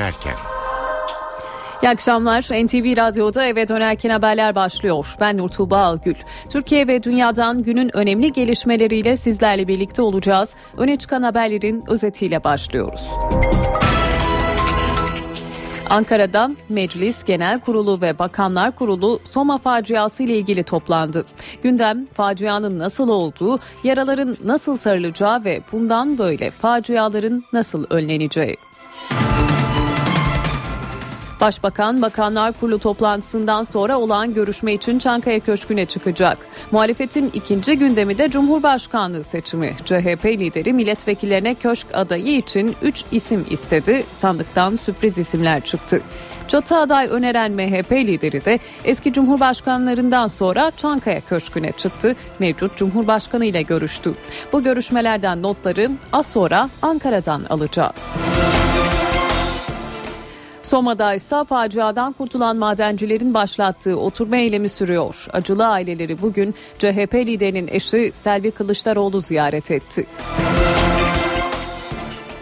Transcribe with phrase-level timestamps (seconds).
[0.00, 0.32] dönerken.
[1.82, 2.42] İyi akşamlar.
[2.42, 5.16] NTV Radyo'da eve dönerken haberler başlıyor.
[5.20, 6.14] Ben Nurtuğba Algül.
[6.50, 10.56] Türkiye ve dünyadan günün önemli gelişmeleriyle sizlerle birlikte olacağız.
[10.76, 13.08] Öne çıkan haberlerin özetiyle başlıyoruz.
[15.90, 21.26] Ankara'da Meclis Genel Kurulu ve Bakanlar Kurulu Soma faciası ile ilgili toplandı.
[21.62, 28.56] Gündem facianın nasıl olduğu, yaraların nasıl sarılacağı ve bundan böyle faciaların nasıl önleneceği.
[31.40, 36.38] Başbakan Bakanlar Kurulu toplantısından sonra olan görüşme için Çankaya Köşkü'ne çıkacak.
[36.70, 39.76] Muhalefetin ikinci gündemi de Cumhurbaşkanlığı seçimi.
[39.84, 44.04] CHP lideri milletvekillerine köşk adayı için 3 isim istedi.
[44.12, 46.02] Sandıktan sürpriz isimler çıktı.
[46.48, 52.16] Çatı aday öneren MHP lideri de eski cumhurbaşkanlarından sonra Çankaya Köşkü'ne çıktı.
[52.38, 54.14] Mevcut Cumhurbaşkanı ile görüştü.
[54.52, 58.16] Bu görüşmelerden notları az sonra Ankara'dan alacağız.
[60.70, 65.26] Soma'da ise faciadan kurtulan madencilerin başlattığı oturma eylemi sürüyor.
[65.32, 70.06] Acılı aileleri bugün CHP liderinin eşi Selvi Kılıçdaroğlu ziyaret etti.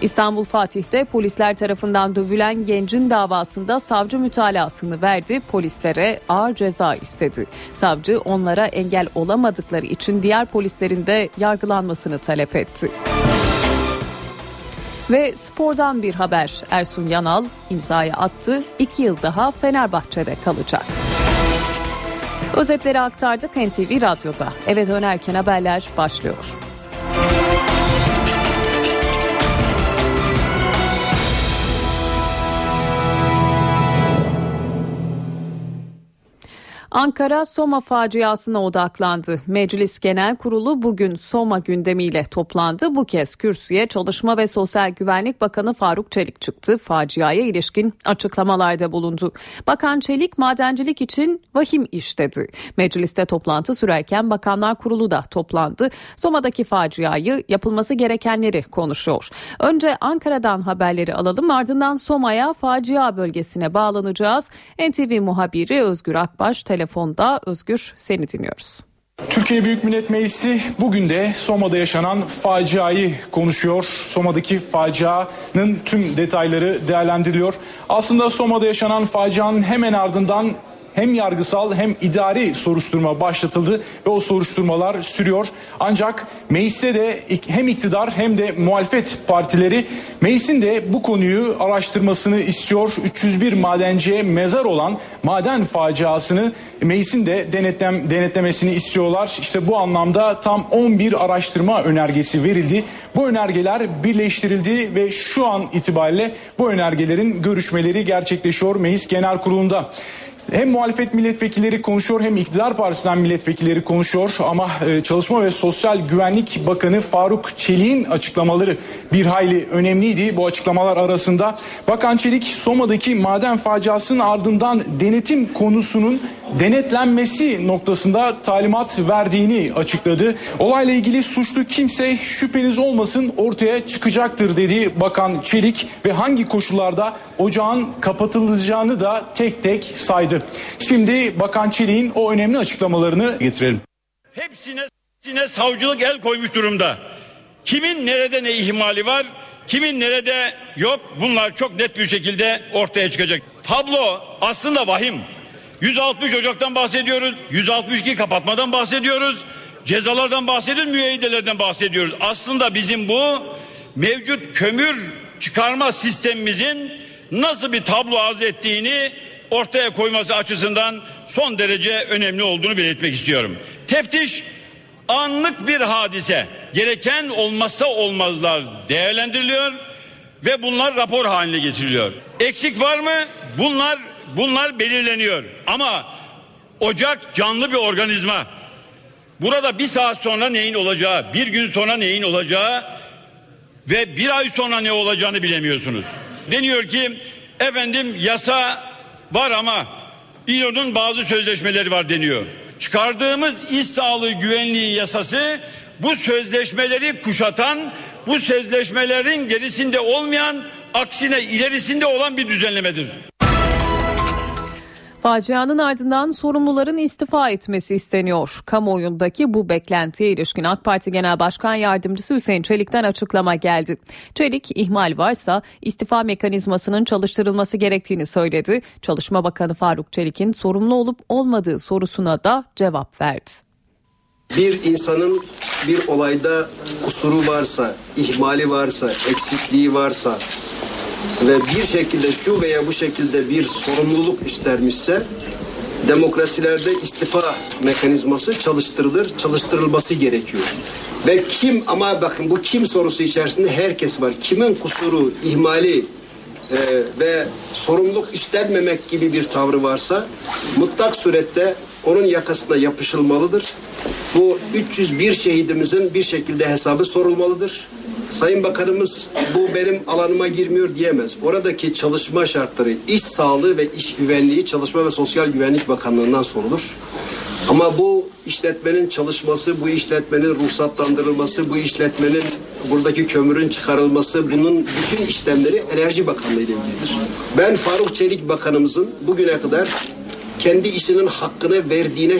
[0.00, 7.46] İstanbul Fatih'te polisler tarafından dövülen gencin davasında savcı mütalasını verdi, polislere ağır ceza istedi.
[7.74, 12.90] Savcı onlara engel olamadıkları için diğer polislerin de yargılanmasını talep etti.
[15.10, 16.62] Ve spordan bir haber.
[16.70, 18.64] Ersun Yanal imzayı attı.
[18.78, 20.86] İki yıl daha Fenerbahçe'de kalacak.
[22.56, 24.52] Özetleri aktardık NTV Radyo'da.
[24.66, 26.56] Eve dönerken haberler başlıyor.
[36.90, 39.42] Ankara Soma faciasına odaklandı.
[39.46, 42.94] Meclis Genel Kurulu bugün Soma gündemiyle toplandı.
[42.94, 46.78] Bu kez kürsüye Çalışma ve Sosyal Güvenlik Bakanı Faruk Çelik çıktı.
[46.78, 49.32] Faciaya ilişkin açıklamalarda bulundu.
[49.66, 52.46] Bakan Çelik madencilik için vahim iş dedi.
[52.76, 55.88] Mecliste toplantı sürerken Bakanlar Kurulu da toplandı.
[56.16, 59.28] Soma'daki faciayı yapılması gerekenleri konuşuyor.
[59.60, 64.50] Önce Ankara'dan haberleri alalım ardından Soma'ya facia bölgesine bağlanacağız.
[64.88, 68.80] NTV muhabiri Özgür Akbaş telefonda Özgür seni dinliyoruz.
[69.30, 73.84] Türkiye Büyük Millet Meclisi bugün de Soma'da yaşanan faciayı konuşuyor.
[73.84, 77.54] Soma'daki facianın tüm detayları değerlendiriliyor.
[77.88, 80.50] Aslında Soma'da yaşanan facianın hemen ardından
[80.94, 85.46] hem yargısal hem idari soruşturma başlatıldı ve o soruşturmalar sürüyor.
[85.80, 89.86] Ancak mecliste de hem iktidar hem de muhalefet partileri
[90.20, 92.92] meclisin de bu konuyu araştırmasını istiyor.
[93.04, 99.36] 301 madenciye mezar olan maden faciasını meclisin de denetlem, denetlemesini istiyorlar.
[99.40, 102.84] İşte bu anlamda tam 11 araştırma önergesi verildi.
[103.16, 109.90] Bu önergeler birleştirildi ve şu an itibariyle bu önergelerin görüşmeleri gerçekleşiyor Meclis Genel Kurulu'nda.
[110.52, 116.66] Hem muhalefet milletvekilleri konuşuyor hem iktidar partisinden milletvekilleri konuşuyor ama e, Çalışma ve Sosyal Güvenlik
[116.66, 118.78] Bakanı Faruk Çelik'in açıklamaları
[119.12, 120.36] bir hayli önemliydi.
[120.36, 126.20] Bu açıklamalar arasında Bakan Çelik Soma'daki maden faciasının ardından denetim konusunun
[126.60, 130.34] denetlenmesi noktasında talimat verdiğini açıkladı.
[130.58, 137.88] Olayla ilgili suçlu kimse şüpheniz olmasın ortaya çıkacaktır dedi Bakan Çelik ve hangi koşullarda ocağın
[138.00, 140.42] kapatılacağını da tek tek saydı.
[140.78, 143.80] Şimdi Bakan Çelik'in o önemli açıklamalarını getirelim.
[144.34, 144.80] Hepsine,
[145.16, 146.98] hepsine savcılık el koymuş durumda.
[147.64, 149.26] Kimin nerede ne ihmali var,
[149.66, 153.42] kimin nerede yok bunlar çok net bir şekilde ortaya çıkacak.
[153.62, 155.20] Tablo aslında vahim.
[155.80, 157.34] 160 Ocak'tan bahsediyoruz.
[157.50, 159.44] 162 kapatmadan bahsediyoruz.
[159.84, 162.14] Cezalardan bahsediyoruz, müeyyidelerden bahsediyoruz.
[162.20, 163.46] Aslında bizim bu
[163.96, 164.96] mevcut kömür
[165.40, 166.92] çıkarma sistemimizin
[167.32, 169.12] nasıl bir tablo arz ettiğini
[169.50, 173.58] ortaya koyması açısından son derece önemli olduğunu belirtmek istiyorum.
[173.86, 174.44] Teftiş
[175.08, 176.46] anlık bir hadise.
[176.74, 179.72] Gereken olmazsa olmazlar değerlendiriliyor
[180.44, 182.12] ve bunlar rapor haline getiriliyor.
[182.40, 183.14] Eksik var mı?
[183.58, 183.98] Bunlar
[184.36, 185.44] bunlar belirleniyor.
[185.66, 186.06] Ama
[186.80, 188.46] ocak canlı bir organizma.
[189.40, 192.84] Burada bir saat sonra neyin olacağı, bir gün sonra neyin olacağı
[193.86, 196.04] ve bir ay sonra ne olacağını bilemiyorsunuz.
[196.50, 197.18] Deniyor ki
[197.60, 198.84] efendim yasa
[199.32, 199.86] var ama
[200.46, 202.44] İLO'nun bazı sözleşmeleri var deniyor.
[202.78, 205.60] Çıkardığımız iş sağlığı güvenliği yasası
[205.98, 207.92] bu sözleşmeleri kuşatan,
[208.26, 210.64] bu sözleşmelerin gerisinde olmayan,
[210.94, 213.06] aksine ilerisinde olan bir düzenlemedir.
[215.22, 218.60] Facianın ardından sorumluların istifa etmesi isteniyor.
[218.66, 223.96] Kamuoyundaki bu beklentiye ilişkin AK Parti Genel Başkan Yardımcısı Hüseyin Çelik'ten açıklama geldi.
[224.34, 228.82] Çelik ihmal varsa istifa mekanizmasının çalıştırılması gerektiğini söyledi.
[229.02, 233.50] Çalışma Bakanı Faruk Çelik'in sorumlu olup olmadığı sorusuna da cevap verdi.
[234.56, 235.40] Bir insanın
[235.88, 236.68] bir olayda
[237.04, 240.38] kusuru varsa, ihmali varsa, eksikliği varsa
[241.46, 245.22] ve bir şekilde şu veya bu şekilde bir sorumluluk üstlenmişse
[246.08, 250.62] demokrasilerde istifa mekanizması çalıştırılır, çalıştırılması gerekiyor.
[251.26, 254.32] Ve kim ama bakın bu kim sorusu içerisinde herkes var.
[254.40, 256.76] Kimin kusuru, ihmali e,
[257.20, 260.26] ve sorumluluk üstlenmemek gibi bir tavrı varsa
[260.76, 261.74] mutlak surette
[262.04, 263.74] onun yakasına yapışılmalıdır.
[264.34, 267.88] Bu 301 şehidimizin bir şekilde hesabı sorulmalıdır.
[268.30, 271.36] Sayın Bakanımız bu benim alanıma girmiyor diyemez.
[271.42, 276.96] Oradaki çalışma şartları, iş sağlığı ve iş güvenliği Çalışma ve Sosyal Güvenlik Bakanlığı'ndan sorulur.
[277.68, 282.42] Ama bu işletmenin çalışması, bu işletmenin ruhsatlandırılması, bu işletmenin
[282.90, 287.16] buradaki kömürün çıkarılması, bunun bütün işlemleri Enerji Bakanlığı ile ilgilidir.
[287.58, 289.88] Ben Faruk Çelik Bakanımızın bugüne kadar
[290.58, 292.38] kendi işinin hakkını verdiğine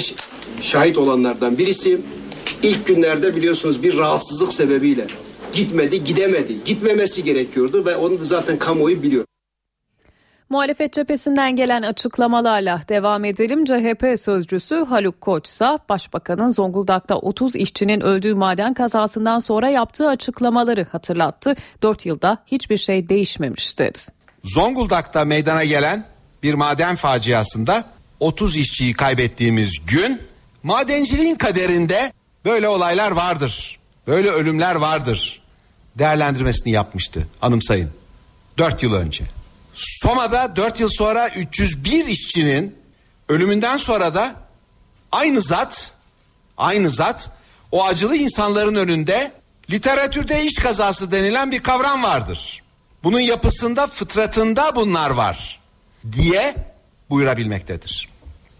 [0.60, 2.00] şahit olanlardan birisi.
[2.62, 5.06] İlk günlerde biliyorsunuz bir rahatsızlık sebebiyle
[5.52, 6.64] gitmedi, gidemedi.
[6.64, 9.24] Gitmemesi gerekiyordu ve onu da zaten kamuoyu biliyor.
[10.50, 13.64] Muhalefet cephesinden gelen açıklamalarla devam edelim.
[13.64, 20.86] CHP sözcüsü Haluk Koç ise Başbakanın Zonguldak'ta 30 işçinin öldüğü maden kazasından sonra yaptığı açıklamaları
[20.92, 21.56] hatırlattı.
[21.82, 23.98] 4 yılda hiçbir şey değişmemiş dedi.
[24.44, 26.06] Zonguldak'ta meydana gelen
[26.42, 27.84] bir maden faciasında
[28.20, 30.22] 30 işçiyi kaybettiğimiz gün
[30.62, 32.12] madenciliğin kaderinde
[32.44, 33.77] böyle olaylar vardır.
[34.08, 35.42] Böyle ölümler vardır.
[35.98, 37.90] Değerlendirmesini yapmıştı anımsayın.
[38.58, 39.24] 4 yıl önce.
[39.74, 42.76] Soma'da 4 yıl sonra 301 işçinin
[43.28, 44.34] ölümünden sonra da
[45.12, 45.92] aynı zat
[46.56, 47.30] aynı zat
[47.72, 49.32] o acılı insanların önünde
[49.70, 52.62] literatürde iş kazası denilen bir kavram vardır.
[53.04, 55.60] Bunun yapısında fıtratında bunlar var
[56.12, 56.54] diye
[57.10, 58.08] buyurabilmektedir.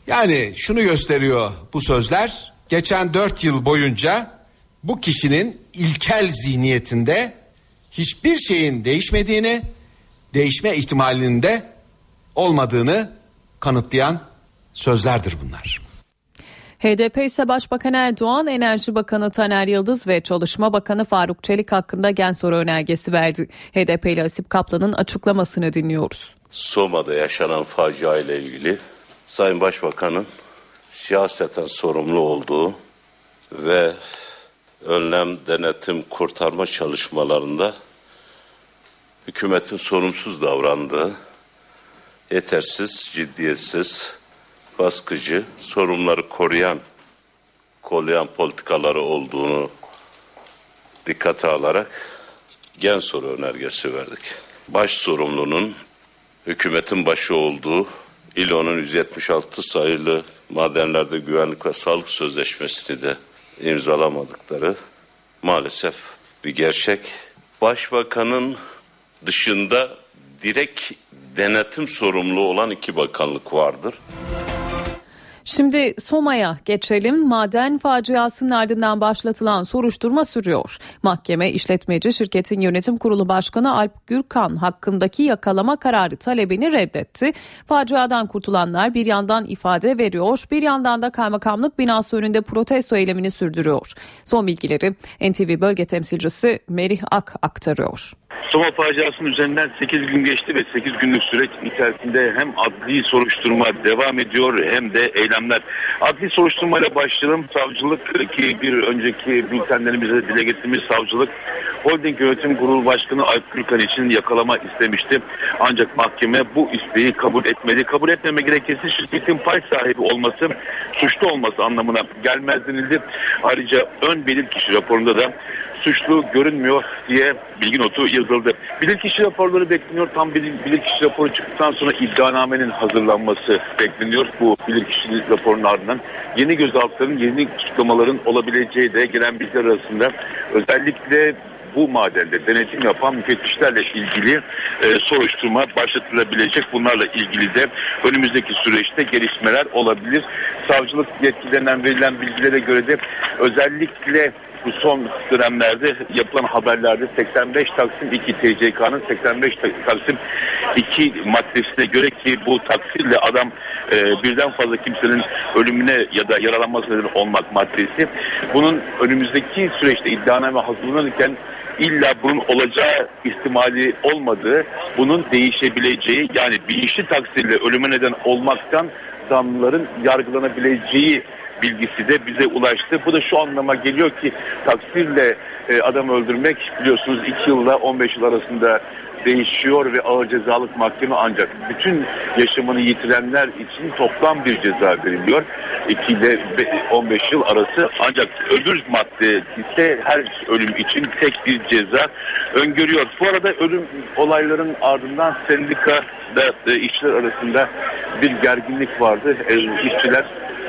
[0.07, 2.53] Yani şunu gösteriyor bu sözler.
[2.69, 4.38] Geçen dört yıl boyunca
[4.89, 7.33] bu kişinin ilkel zihniyetinde
[7.91, 9.63] hiçbir şeyin değişmediğini,
[10.35, 11.63] değişme ihtimalinin de
[12.35, 13.13] olmadığını
[13.61, 14.21] kanıtlayan
[14.75, 15.81] sözlerdir bunlar.
[16.79, 22.33] HDP ise Başbakan Erdoğan, Enerji Bakanı Taner Yıldız ve Çalışma Bakanı Faruk Çelik hakkında gen
[22.33, 23.49] soru önergesi verdi.
[23.73, 26.35] HDP ile Asip Kaplan'ın açıklamasını dinliyoruz.
[26.51, 28.79] Soma'da yaşanan facia ile ilgili
[29.29, 30.27] Sayın Başbakan'ın
[30.89, 32.75] siyaseten sorumlu olduğu
[33.53, 33.93] ve
[34.85, 37.75] önlem, denetim, kurtarma çalışmalarında
[39.27, 41.13] hükümetin sorumsuz davrandığı,
[42.31, 44.15] yetersiz, ciddiyetsiz,
[44.79, 46.81] baskıcı, sorunları koruyan,
[47.83, 49.71] kollayan politikaları olduğunu
[51.07, 51.91] dikkate alarak
[52.79, 54.25] gen soru önergesi verdik.
[54.69, 55.75] Baş sorumlunun
[56.47, 57.87] hükümetin başı olduğu
[58.37, 63.17] İLO'nun 176 sayılı madenlerde güvenlik ve sağlık sözleşmesini de
[63.63, 64.75] imzalamadıkları
[65.43, 65.95] maalesef
[66.45, 67.01] bir gerçek.
[67.61, 68.57] Başbakanın
[69.27, 69.97] dışında
[70.43, 70.93] direkt
[71.37, 73.95] denetim sorumlu olan iki bakanlık vardır.
[75.49, 77.29] Şimdi Soma'ya geçelim.
[77.29, 80.79] Maden faciasının ardından başlatılan soruşturma sürüyor.
[81.03, 87.33] Mahkeme işletmeci şirketin yönetim kurulu başkanı Alp Gürkan hakkındaki yakalama kararı talebini reddetti.
[87.67, 93.93] Faciadan kurtulanlar bir yandan ifade veriyor, bir yandan da kaymakamlık binası önünde protesto eylemini sürdürüyor.
[94.25, 94.95] Son bilgileri
[95.31, 98.13] NTV bölge temsilcisi Merih Ak aktarıyor.
[98.49, 104.19] Soma faciasının üzerinden 8 gün geçti ve 8 günlük süreç içerisinde hem adli soruşturma devam
[104.19, 105.61] ediyor hem de eylemler.
[106.01, 107.45] Adli soruşturmayla başlayalım.
[107.55, 111.29] Savcılık ki bir önceki bültenlerimize dile getirmiş savcılık
[111.83, 115.19] Holding Yönetim Kurulu Başkanı Alp Gürkan için yakalama istemişti.
[115.61, 117.85] Ancak mahkeme bu isteği kabul etmedi.
[117.85, 120.49] Kabul etmeme gerekçesi şirketin pay sahibi olması,
[120.93, 122.99] suçlu olması anlamına gelmez denildi.
[123.43, 125.33] Ayrıca ön belirkişi raporunda da
[125.89, 128.53] suçlu görünmüyor diye bilgi notu yazıldı.
[128.83, 130.09] Bilirkişi raporları bekleniyor.
[130.15, 134.27] Tam bilir, bilirkişi raporu çıktıktan sonra iddianamenin hazırlanması bekleniyor.
[134.41, 136.01] Bu bilirkişi raporunun ardından
[136.37, 140.13] yeni gözaltıların, yeni tutuklamaların olabileceği de gelen bilgiler arasında
[140.55, 141.35] özellikle
[141.77, 144.35] bu madende denetim yapan müfettişlerle ilgili
[144.83, 146.65] e, soruşturma başlatılabilecek.
[146.73, 147.67] Bunlarla ilgili de
[148.05, 150.25] önümüzdeki süreçte gelişmeler olabilir.
[150.69, 152.97] Savcılık yetkililerinden verilen bilgilere göre de
[153.39, 154.33] özellikle
[154.65, 160.17] bu son dönemlerde yapılan haberlerde 85 Taksim 2 TCK'nın 85 Taksim
[160.77, 163.51] 2 maddesine göre ki bu taksirle adam
[163.93, 165.23] e, birden fazla kimsenin
[165.57, 168.09] ölümüne ya da yaralanmasına neden olmak maddesi.
[168.55, 171.37] Bunun önümüzdeki süreçte iddianame hazırlanırken
[171.79, 174.65] illa bunun olacağı ihtimali olmadığı,
[174.97, 178.87] bunun değişebileceği yani bilinçli taksirle ölüme neden olmaktan
[179.29, 181.23] zanlıların yargılanabileceği
[181.63, 183.01] bilgisi de bize ulaştı.
[183.07, 184.33] Bu da şu anlama geliyor ki
[184.65, 185.37] taksirle
[185.69, 188.81] e, adam öldürmek biliyorsunuz 2 yılla 15 yıl arasında
[189.25, 192.05] değişiyor ve ağır cezalık mahkeme ancak bütün
[192.39, 195.43] yaşamını yitirenler için toplam bir ceza veriliyor.
[195.89, 196.39] 2 ile
[196.91, 202.07] 15 yıl arası ancak öbür madde ise her ölüm için tek bir ceza
[202.55, 203.07] öngörüyor.
[203.21, 203.87] Bu arada ölüm
[204.17, 206.01] olayların ardından sendika
[206.37, 207.69] da e, işçiler arasında
[208.23, 209.37] bir gerginlik vardı.
[209.49, 209.55] E,
[209.87, 210.25] işçiler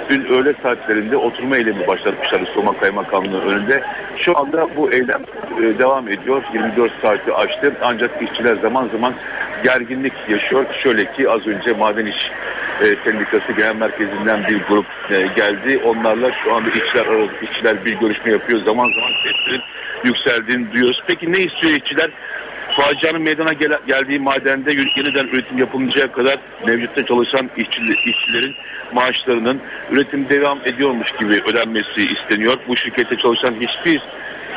[0.10, 3.84] dün öğle saatlerinde oturma eylemi başlatmışlar Soma Kaymakamlığı önünde.
[4.18, 5.22] Şu anda bu eylem
[5.62, 6.44] e, devam ediyor.
[6.54, 7.74] 24 saati aştı.
[7.82, 9.14] Ancak işçiler zaman zaman
[9.64, 10.66] gerginlik yaşıyor.
[10.84, 12.32] Şöyle ki az önce Maden İş
[12.82, 15.82] e, Sendikası Genel Merkezi'nden bir grup e, geldi.
[15.86, 17.32] Onlarla şu anda işçiler aradı.
[17.42, 18.60] İşçiler bir görüşme yapıyor.
[18.60, 19.62] Zaman zaman seslerin
[20.04, 21.04] yükseldiğini duyuyoruz.
[21.08, 22.10] Peki ne istiyor işçiler?
[22.80, 26.36] Facianın meydana gel geldiği madende yeniden üretim yapılıncaya kadar
[26.68, 27.50] mevcutta çalışan
[28.06, 28.56] işçilerin
[28.94, 32.58] maaşlarının üretim devam ediyormuş gibi ödenmesi isteniyor.
[32.68, 34.02] Bu şirkette çalışan hiçbir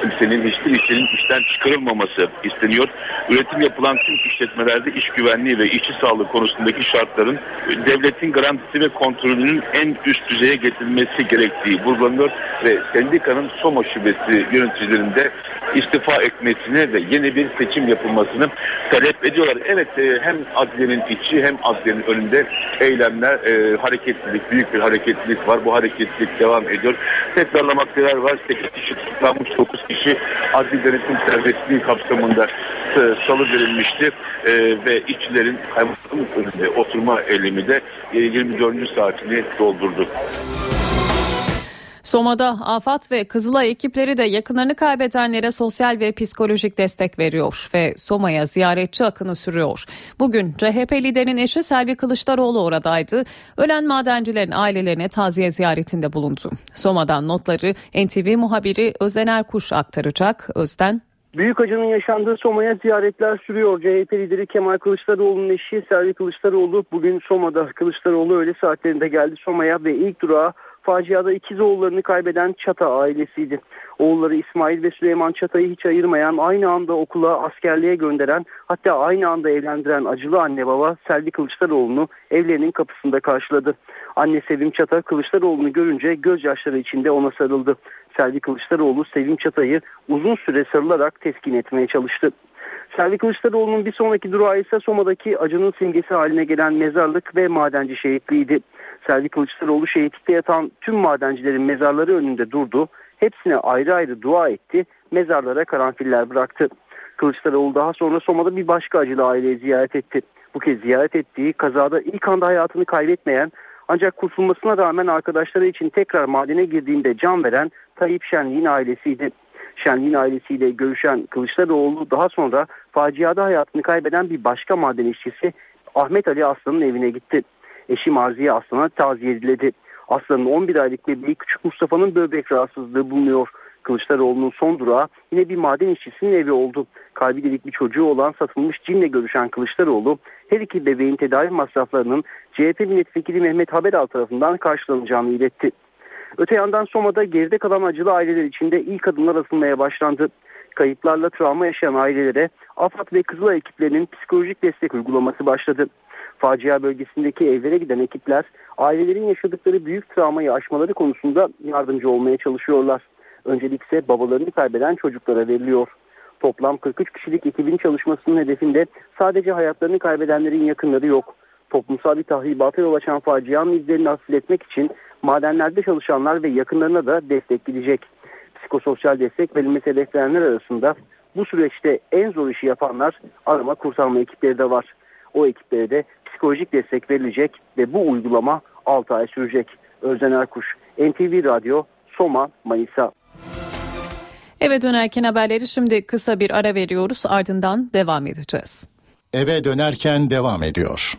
[0.03, 2.89] kimsenin hiçbir işçinin işten çıkarılmaması isteniyor.
[3.31, 7.39] Üretim yapılan tüm işletmelerde iş güvenliği ve işçi sağlığı konusundaki şartların
[7.87, 12.31] devletin garantisi ve kontrolünün en üst düzeye getirilmesi gerektiği vurgulanıyor
[12.65, 15.31] ve sendikanın Soma şubesi yöneticilerinde
[15.75, 18.49] istifa etmesini ve yeni bir seçim yapılmasını
[18.91, 19.59] talep ediyorlar.
[19.65, 22.47] Evet e, hem adliyenin içi hem adliyenin önünde
[22.81, 25.65] eylemler, e, hareketlilik, büyük bir hareketlilik var.
[25.65, 26.95] Bu hareketlilik devam ediyor.
[27.35, 28.39] Tekrarlamak neler var?
[28.49, 29.92] 8 kişi tutuklanmış, 9 kişi
[30.55, 32.47] adli denetim serbestliği kapsamında
[32.97, 34.11] e, salı verilmişti.
[34.47, 34.53] E,
[34.87, 37.81] ve işçilerin kaymakamlık önünde oturma eylemi de
[38.13, 38.95] 24.
[38.95, 40.07] saatini doldurdu.
[42.13, 48.47] Soma'da AFAD ve Kızılay ekipleri de yakınlarını kaybedenlere sosyal ve psikolojik destek veriyor ve Soma'ya
[48.47, 49.85] ziyaretçi akını sürüyor.
[50.21, 53.25] Bugün CHP liderinin eşi Selvi Kılıçdaroğlu oradaydı.
[53.57, 56.51] Ölen madencilerin ailelerine taziye ziyaretinde bulundu.
[56.75, 60.49] Soma'dan notları NTV muhabiri Özden Erkuş aktaracak.
[60.55, 61.03] Özden
[61.37, 63.79] Büyük acının yaşandığı Soma'ya ziyaretler sürüyor.
[63.79, 69.97] CHP lideri Kemal Kılıçdaroğlu'nun eşi Selvi Kılıçdaroğlu bugün Soma'da Kılıçdaroğlu öğle saatlerinde geldi Soma'ya ve
[69.97, 70.53] ilk durağı
[70.83, 73.61] faciada ikiz oğullarını kaybeden Çata ailesiydi.
[73.99, 79.51] Oğulları İsmail ve Süleyman Çata'yı hiç ayırmayan, aynı anda okula, askerliğe gönderen, hatta aynı anda
[79.51, 83.75] evlendiren acılı anne baba Selvi Kılıçdaroğlu'nu evlerinin kapısında karşıladı.
[84.17, 87.77] Anne Sevim Çata Kılıçdaroğlu'nu görünce gözyaşları içinde ona sarıldı.
[88.17, 92.31] Selvi Kılıçdaroğlu Sevim Çata'yı uzun süre sarılarak teskin etmeye çalıştı.
[92.97, 98.61] Selvi Kılıçdaroğlu'nun bir sonraki durağı ise Soma'daki acının simgesi haline gelen mezarlık ve madenci şehitliğiydi.
[99.07, 102.89] Selvi Kılıçdaroğlu şehitlikte yatan tüm madencilerin mezarları önünde durdu.
[103.17, 104.85] Hepsine ayrı ayrı dua etti.
[105.11, 106.69] Mezarlara karanfiller bıraktı.
[107.17, 110.21] Kılıçdaroğlu daha sonra Soma'da bir başka acılı aileyi ziyaret etti.
[110.55, 113.53] Bu kez ziyaret ettiği kazada ilk anda hayatını kaybetmeyen
[113.89, 119.31] ancak kurtulmasına rağmen arkadaşları için tekrar madene girdiğinde can veren Tayyip Şenli'nin ailesiydi.
[119.77, 125.53] Şenli'nin ailesiyle görüşen Kılıçdaroğlu daha sonra faciada hayatını kaybeden bir başka maden işçisi
[125.95, 127.43] Ahmet Ali Aslan'ın evine gitti.
[127.89, 129.73] Eşi Marziye Aslan'a taziye edildi.
[130.09, 133.49] Aslan'ın 11 aylık bebeği Küçük Mustafa'nın böbrek rahatsızlığı bulunuyor.
[133.83, 136.87] Kılıçdaroğlu'nun son durağı yine bir maden işçisinin evi oldu.
[137.15, 142.81] Kalbi delik bir çocuğu olan satılmış cinle görüşen Kılıçdaroğlu her iki bebeğin tedavi masraflarının CHP
[142.81, 145.71] milletvekili Mehmet Haberal tarafından karşılanacağını iletti.
[146.39, 150.29] Öte yandan Soma'da geride kalan acılı aileler içinde ilk adımlar atılmaya başlandı.
[150.75, 155.87] Kayıplarla travma yaşayan ailelere AFAD ve Kızılay ekiplerinin psikolojik destek uygulaması başladı.
[156.39, 158.45] Facia bölgesindeki evlere giden ekipler
[158.79, 163.03] ailelerin yaşadıkları büyük travmayı aşmaları konusunda yardımcı olmaya çalışıyorlar.
[163.45, 165.89] Öncelik babalarını kaybeden çocuklara veriliyor.
[166.41, 168.87] Toplam 43 kişilik ekibin çalışmasının hedefinde
[169.19, 171.35] sadece hayatlarını kaybedenlerin yakınları yok.
[171.71, 174.91] Toplumsal bir tahribata yol açan facianın izlerini hafifletmek için
[175.23, 178.01] madenlerde çalışanlar ve yakınlarına da destek gidecek.
[178.63, 180.95] Psikososyal destek verilmesi hedeflenenler arasında
[181.37, 184.85] bu süreçte en zor işi yapanlar arama kurtarma ekipleri de var.
[185.35, 189.67] O ekiplere de psikolojik destek verilecek ve bu uygulama 6 ay sürecek.
[190.03, 190.67] Özden Erkuş,
[190.99, 191.85] NTV Radyo,
[192.17, 193.13] Soma, Manisa.
[194.61, 198.89] Eve dönerken haberleri şimdi kısa bir ara veriyoruz ardından devam edeceğiz.
[199.33, 201.15] Eve dönerken devam ediyor.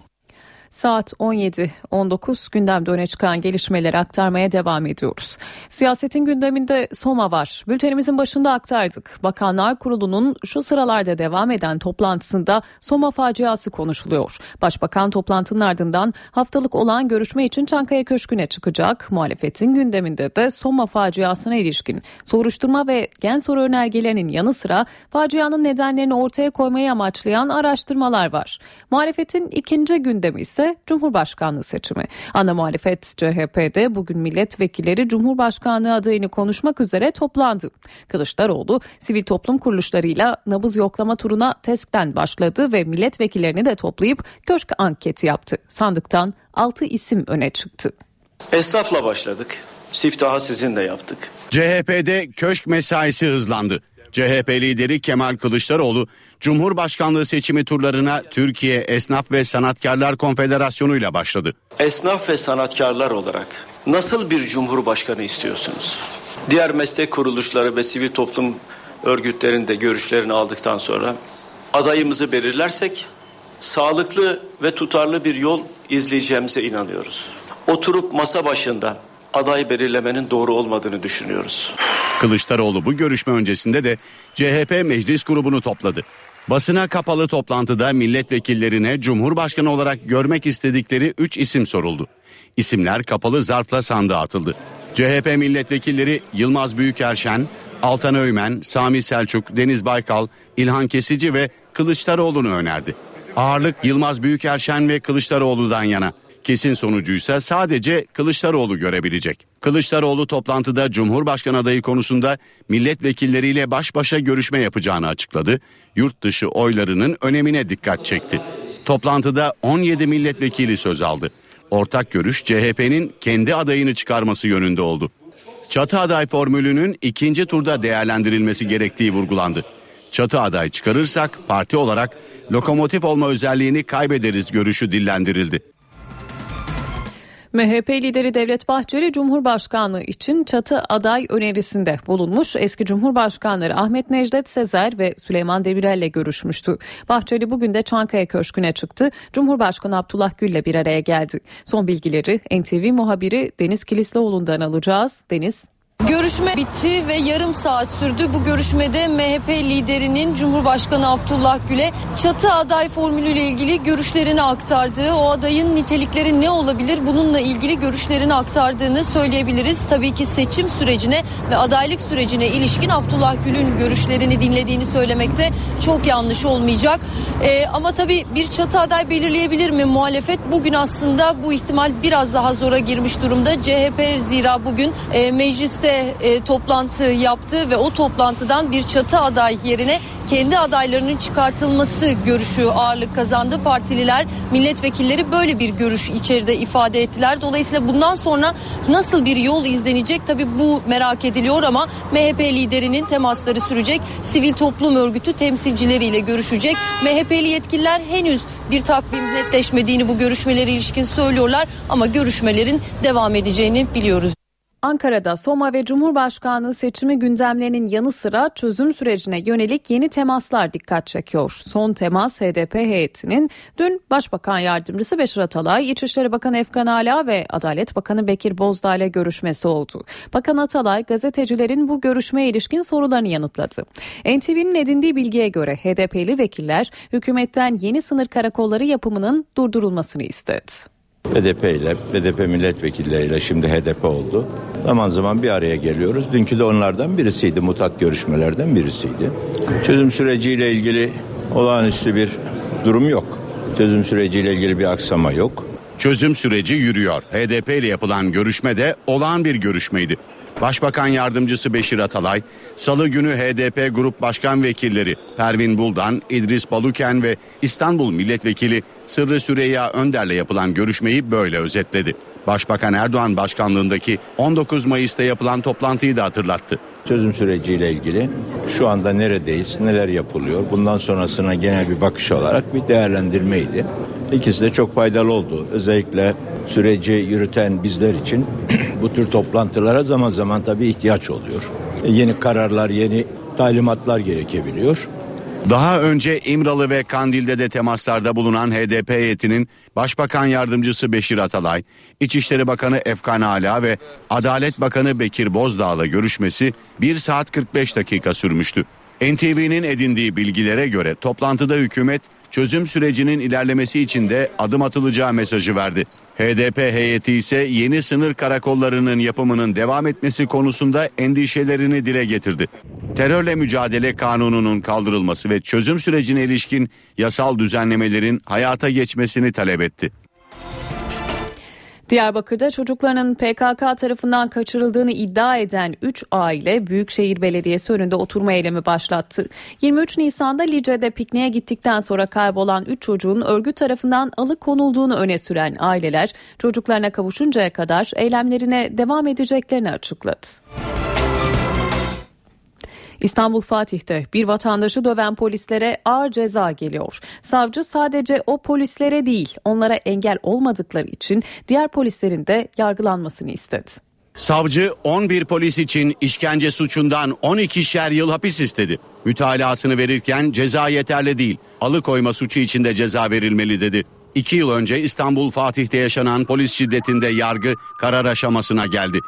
[0.74, 5.38] Saat 17.19 gündemde öne çıkan gelişmeleri aktarmaya devam ediyoruz.
[5.70, 7.64] Siyasetin gündeminde Soma var.
[7.68, 9.20] Bültenimizin başında aktardık.
[9.24, 14.38] Bakanlar Kurulu'nun şu sıralarda devam eden toplantısında Soma faciası konuşuluyor.
[14.62, 19.08] Başbakan toplantının ardından haftalık olan görüşme için Çankaya Köşkü'ne çıkacak.
[19.12, 26.14] Muhalefetin gündeminde de Soma faciasına ilişkin soruşturma ve gen soru önergelerinin yanı sıra facianın nedenlerini
[26.14, 28.60] ortaya koymayı amaçlayan araştırmalar var.
[28.92, 32.06] Muhalefetin ikinci gündemi ise Cumhurbaşkanlığı seçimi.
[32.34, 37.72] Ana muhalefet CHP'de bugün milletvekilleri Cumhurbaşkanlığı adayını konuşmak üzere toplandı.
[38.08, 45.26] Kılıçdaroğlu sivil toplum kuruluşlarıyla nabız yoklama turuna TESK'ten başladı ve milletvekillerini de toplayıp köşk anketi
[45.26, 45.58] yaptı.
[45.70, 47.92] Sandıktan 6 isim öne çıktı.
[48.52, 49.58] Esnafla başladık.
[49.92, 51.18] Siftahı sizinle yaptık.
[51.50, 53.84] CHP'de köşk mesaisi hızlandı.
[54.12, 56.08] CHP lideri Kemal Kılıçdaroğlu
[56.44, 61.54] Cumhurbaşkanlığı seçimi turlarına Türkiye Esnaf ve Sanatkarlar Konfederasyonu ile başladı.
[61.80, 63.48] Esnaf ve sanatkarlar olarak
[63.88, 66.00] nasıl bir cumhurbaşkanı istiyorsunuz?
[66.50, 68.56] Diğer meslek kuruluşları ve sivil toplum
[69.04, 71.16] örgütlerinde görüşlerini aldıktan sonra
[71.74, 73.06] adayımızı belirlersek
[73.60, 77.26] sağlıklı ve tutarlı bir yol izleyeceğimize inanıyoruz.
[77.68, 78.98] Oturup masa başında
[79.34, 81.74] aday belirlemenin doğru olmadığını düşünüyoruz.
[82.20, 83.98] Kılıçdaroğlu bu görüşme öncesinde de
[84.36, 86.02] CHP meclis grubunu topladı.
[86.48, 92.08] Basına kapalı toplantıda milletvekillerine Cumhurbaşkanı olarak görmek istedikleri 3 isim soruldu.
[92.58, 94.56] İsimler kapalı zarfla sandığa atıldı.
[94.94, 97.48] CHP milletvekilleri Yılmaz Büyükerşen,
[97.82, 102.96] Altan Öymen, Sami Selçuk, Deniz Baykal, İlhan Kesici ve Kılıçdaroğlu'nu önerdi.
[103.36, 106.14] Ağırlık Yılmaz Büyükerşen ve Kılıçdaroğlu'dan yana.
[106.44, 109.48] Kesin sonucuysa sadece Kılıçdaroğlu görebilecek.
[109.62, 112.38] Kılıçdaroğlu toplantıda Cumhurbaşkanı adayı konusunda
[112.70, 115.60] milletvekilleriyle baş başa görüşme yapacağını açıkladı.
[115.96, 118.42] Yurt dışı oylarının önemine dikkat çekti.
[118.86, 121.32] Toplantıda 17 milletvekili söz aldı.
[121.72, 125.12] Ortak görüş CHP'nin kendi adayını çıkarması yönünde oldu.
[125.70, 129.66] Çatı aday formülünün ikinci turda değerlendirilmesi gerektiği vurgulandı.
[130.12, 132.18] Çatı aday çıkarırsak parti olarak
[132.52, 135.73] lokomotif olma özelliğini kaybederiz görüşü dillendirildi.
[137.54, 142.56] MHP lideri Devlet Bahçeli Cumhurbaşkanlığı için çatı aday önerisinde bulunmuş.
[142.56, 146.78] Eski Cumhurbaşkanları Ahmet Necdet Sezer ve Süleyman Demirel ile görüşmüştü.
[147.10, 149.10] Bahçeli bugün de Çankaya Köşkü'ne çıktı.
[149.34, 151.40] Cumhurbaşkanı Abdullah Gül ile bir araya geldi.
[151.66, 155.26] Son bilgileri NTV muhabiri Deniz Kilislioğlu'ndan alacağız.
[155.32, 155.73] Deniz
[156.08, 158.30] Görüşme bitti ve yarım saat sürdü.
[158.34, 161.92] Bu görüşmede MHP liderinin Cumhurbaşkanı Abdullah Gül'e
[162.24, 169.04] çatı aday formülüyle ilgili görüşlerini aktardığı, o adayın nitelikleri ne olabilir bununla ilgili görüşlerini aktardığını
[169.04, 169.82] söyleyebiliriz.
[169.90, 175.50] Tabii ki seçim sürecine ve adaylık sürecine ilişkin Abdullah Gül'ün görüşlerini dinlediğini söylemekte
[175.86, 177.00] çok yanlış olmayacak.
[177.44, 180.40] Ee, ama tabii bir çatı aday belirleyebilir mi muhalefet?
[180.52, 183.62] Bugün aslında bu ihtimal biraz daha zora girmiş durumda.
[183.62, 190.00] CHP zira bugün e, mecliste e, toplantı yaptı ve o toplantıdan bir çatı aday yerine
[190.30, 193.60] kendi adaylarının çıkartılması görüşü ağırlık kazandı.
[193.64, 197.42] Partililer, milletvekilleri böyle bir görüş içeride ifade ettiler.
[197.42, 198.54] Dolayısıyla bundan sonra
[198.90, 204.02] nasıl bir yol izlenecek tabii bu merak ediliyor ama MHP liderinin temasları sürecek.
[204.24, 206.78] Sivil toplum örgütü temsilcileriyle görüşecek.
[207.04, 214.43] MHP'li yetkililer henüz bir takvim netleşmediğini bu görüşmelere ilişkin söylüyorlar ama görüşmelerin devam edeceğini biliyoruz.
[214.84, 221.62] Ankara'da Soma ve Cumhurbaşkanlığı seçimi gündemlerinin yanı sıra çözüm sürecine yönelik yeni temaslar dikkat çekiyor.
[221.68, 227.96] Son temas HDP heyetinin dün Başbakan Yardımcısı Beşir Atalay, İçişleri Bakanı Efkan Ala ve Adalet
[227.96, 230.04] Bakanı Bekir Bozdağ ile görüşmesi oldu.
[230.34, 233.84] Bakan Atalay gazetecilerin bu görüşmeye ilişkin sorularını yanıtladı.
[234.26, 240.93] NTV'nin edindiği bilgiye göre HDP'li vekiller hükümetten yeni sınır karakolları yapımının durdurulmasını istedi.
[241.26, 244.48] BDP ile BDP milletvekilleriyle şimdi HDP oldu.
[244.86, 246.26] Zaman zaman bir araya geliyoruz.
[246.34, 247.62] Dünkü de onlardan birisiydi.
[247.62, 249.32] Mutat görüşmelerden birisiydi.
[249.86, 251.10] Çözüm süreciyle ilgili
[251.56, 252.30] olağanüstü bir
[252.86, 253.40] durum yok.
[253.78, 255.66] Çözüm süreciyle ilgili bir aksama yok.
[255.98, 257.22] Çözüm süreci yürüyor.
[257.22, 260.18] HDP ile yapılan görüşme de olağan bir görüşmeydi.
[260.64, 262.42] Başbakan Yardımcısı Beşir Atalay,
[262.76, 269.90] Salı günü HDP Grup Başkan Vekilleri Pervin Buldan, İdris Baluken ve İstanbul Milletvekili Sırrı Süreyya
[269.92, 272.16] Önder'le yapılan görüşmeyi böyle özetledi.
[272.48, 276.80] Başbakan Erdoğan başkanlığındaki 19 Mayıs'ta yapılan toplantıyı da hatırlattı.
[277.08, 278.30] Çözüm süreciyle ilgili
[278.78, 283.86] şu anda neredeyiz, neler yapılıyor, bundan sonrasına genel bir bakış olarak bir değerlendirmeydi.
[284.32, 285.68] İkisi de çok faydalı oldu.
[285.72, 286.34] Özellikle
[286.68, 288.46] süreci yürüten bizler için
[289.02, 291.64] bu tür toplantılara zaman zaman tabii ihtiyaç oluyor.
[292.06, 293.26] Yeni kararlar, yeni
[293.58, 295.08] talimatlar gerekebiliyor.
[295.70, 301.84] Daha önce İmralı ve Kandil'de de temaslarda bulunan HDP heyetinin Başbakan Yardımcısı Beşir Atalay,
[302.20, 303.98] İçişleri Bakanı Efkan Ala ve
[304.30, 308.86] Adalet Bakanı Bekir Bozdağ'la görüşmesi 1 saat 45 dakika sürmüştü.
[309.22, 312.22] NTV'nin edindiği bilgilere göre toplantıda hükümet
[312.54, 316.06] çözüm sürecinin ilerlemesi için de adım atılacağı mesajı verdi.
[316.38, 322.68] HDP heyeti ise yeni sınır karakollarının yapımının devam etmesi konusunda endişelerini dile getirdi.
[323.16, 330.23] Terörle mücadele kanununun kaldırılması ve çözüm sürecine ilişkin yasal düzenlemelerin hayata geçmesini talep etti.
[332.14, 339.46] Diyarbakır'da çocuklarının PKK tarafından kaçırıldığını iddia eden 3 aile Büyükşehir Belediyesi önünde oturma eylemi başlattı.
[339.82, 346.34] 23 Nisan'da Lice'de pikniğe gittikten sonra kaybolan 3 çocuğun örgüt tarafından alıkonulduğunu öne süren aileler
[346.60, 350.48] çocuklarına kavuşuncaya kadar eylemlerine devam edeceklerini açıkladı.
[353.24, 357.20] İstanbul Fatih'te bir vatandaşı döven polislere ağır ceza geliyor.
[357.42, 363.92] Savcı sadece o polislere değil onlara engel olmadıkları için diğer polislerin de yargılanmasını istedi.
[364.36, 369.00] Savcı 11 polis için işkence suçundan 12'şer yıl hapis istedi.
[369.26, 371.58] Mütalasını verirken ceza yeterli değil.
[371.82, 374.04] Alıkoyma suçu için de ceza verilmeli dedi.
[374.36, 379.20] İki yıl önce İstanbul Fatih'te yaşanan polis şiddetinde yargı karar aşamasına geldi.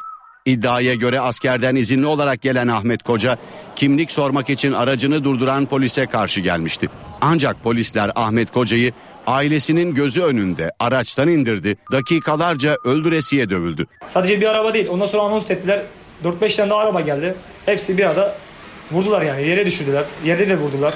[0.46, 3.38] İddiaya göre askerden izinli olarak gelen Ahmet Koca
[3.76, 6.88] kimlik sormak için aracını durduran polise karşı gelmişti.
[7.20, 8.92] Ancak polisler Ahmet Koca'yı
[9.26, 11.76] ailesinin gözü önünde araçtan indirdi.
[11.92, 13.86] Dakikalarca öldüresiye dövüldü.
[14.08, 14.88] Sadece bir araba değil.
[14.88, 15.82] Ondan sonra anons ettiler.
[16.24, 17.34] 4-5 tane daha araba geldi.
[17.66, 18.36] Hepsi bir arada
[18.92, 19.48] vurdular yani.
[19.48, 20.04] Yere düşürdüler.
[20.24, 20.94] Yerde de vurdular.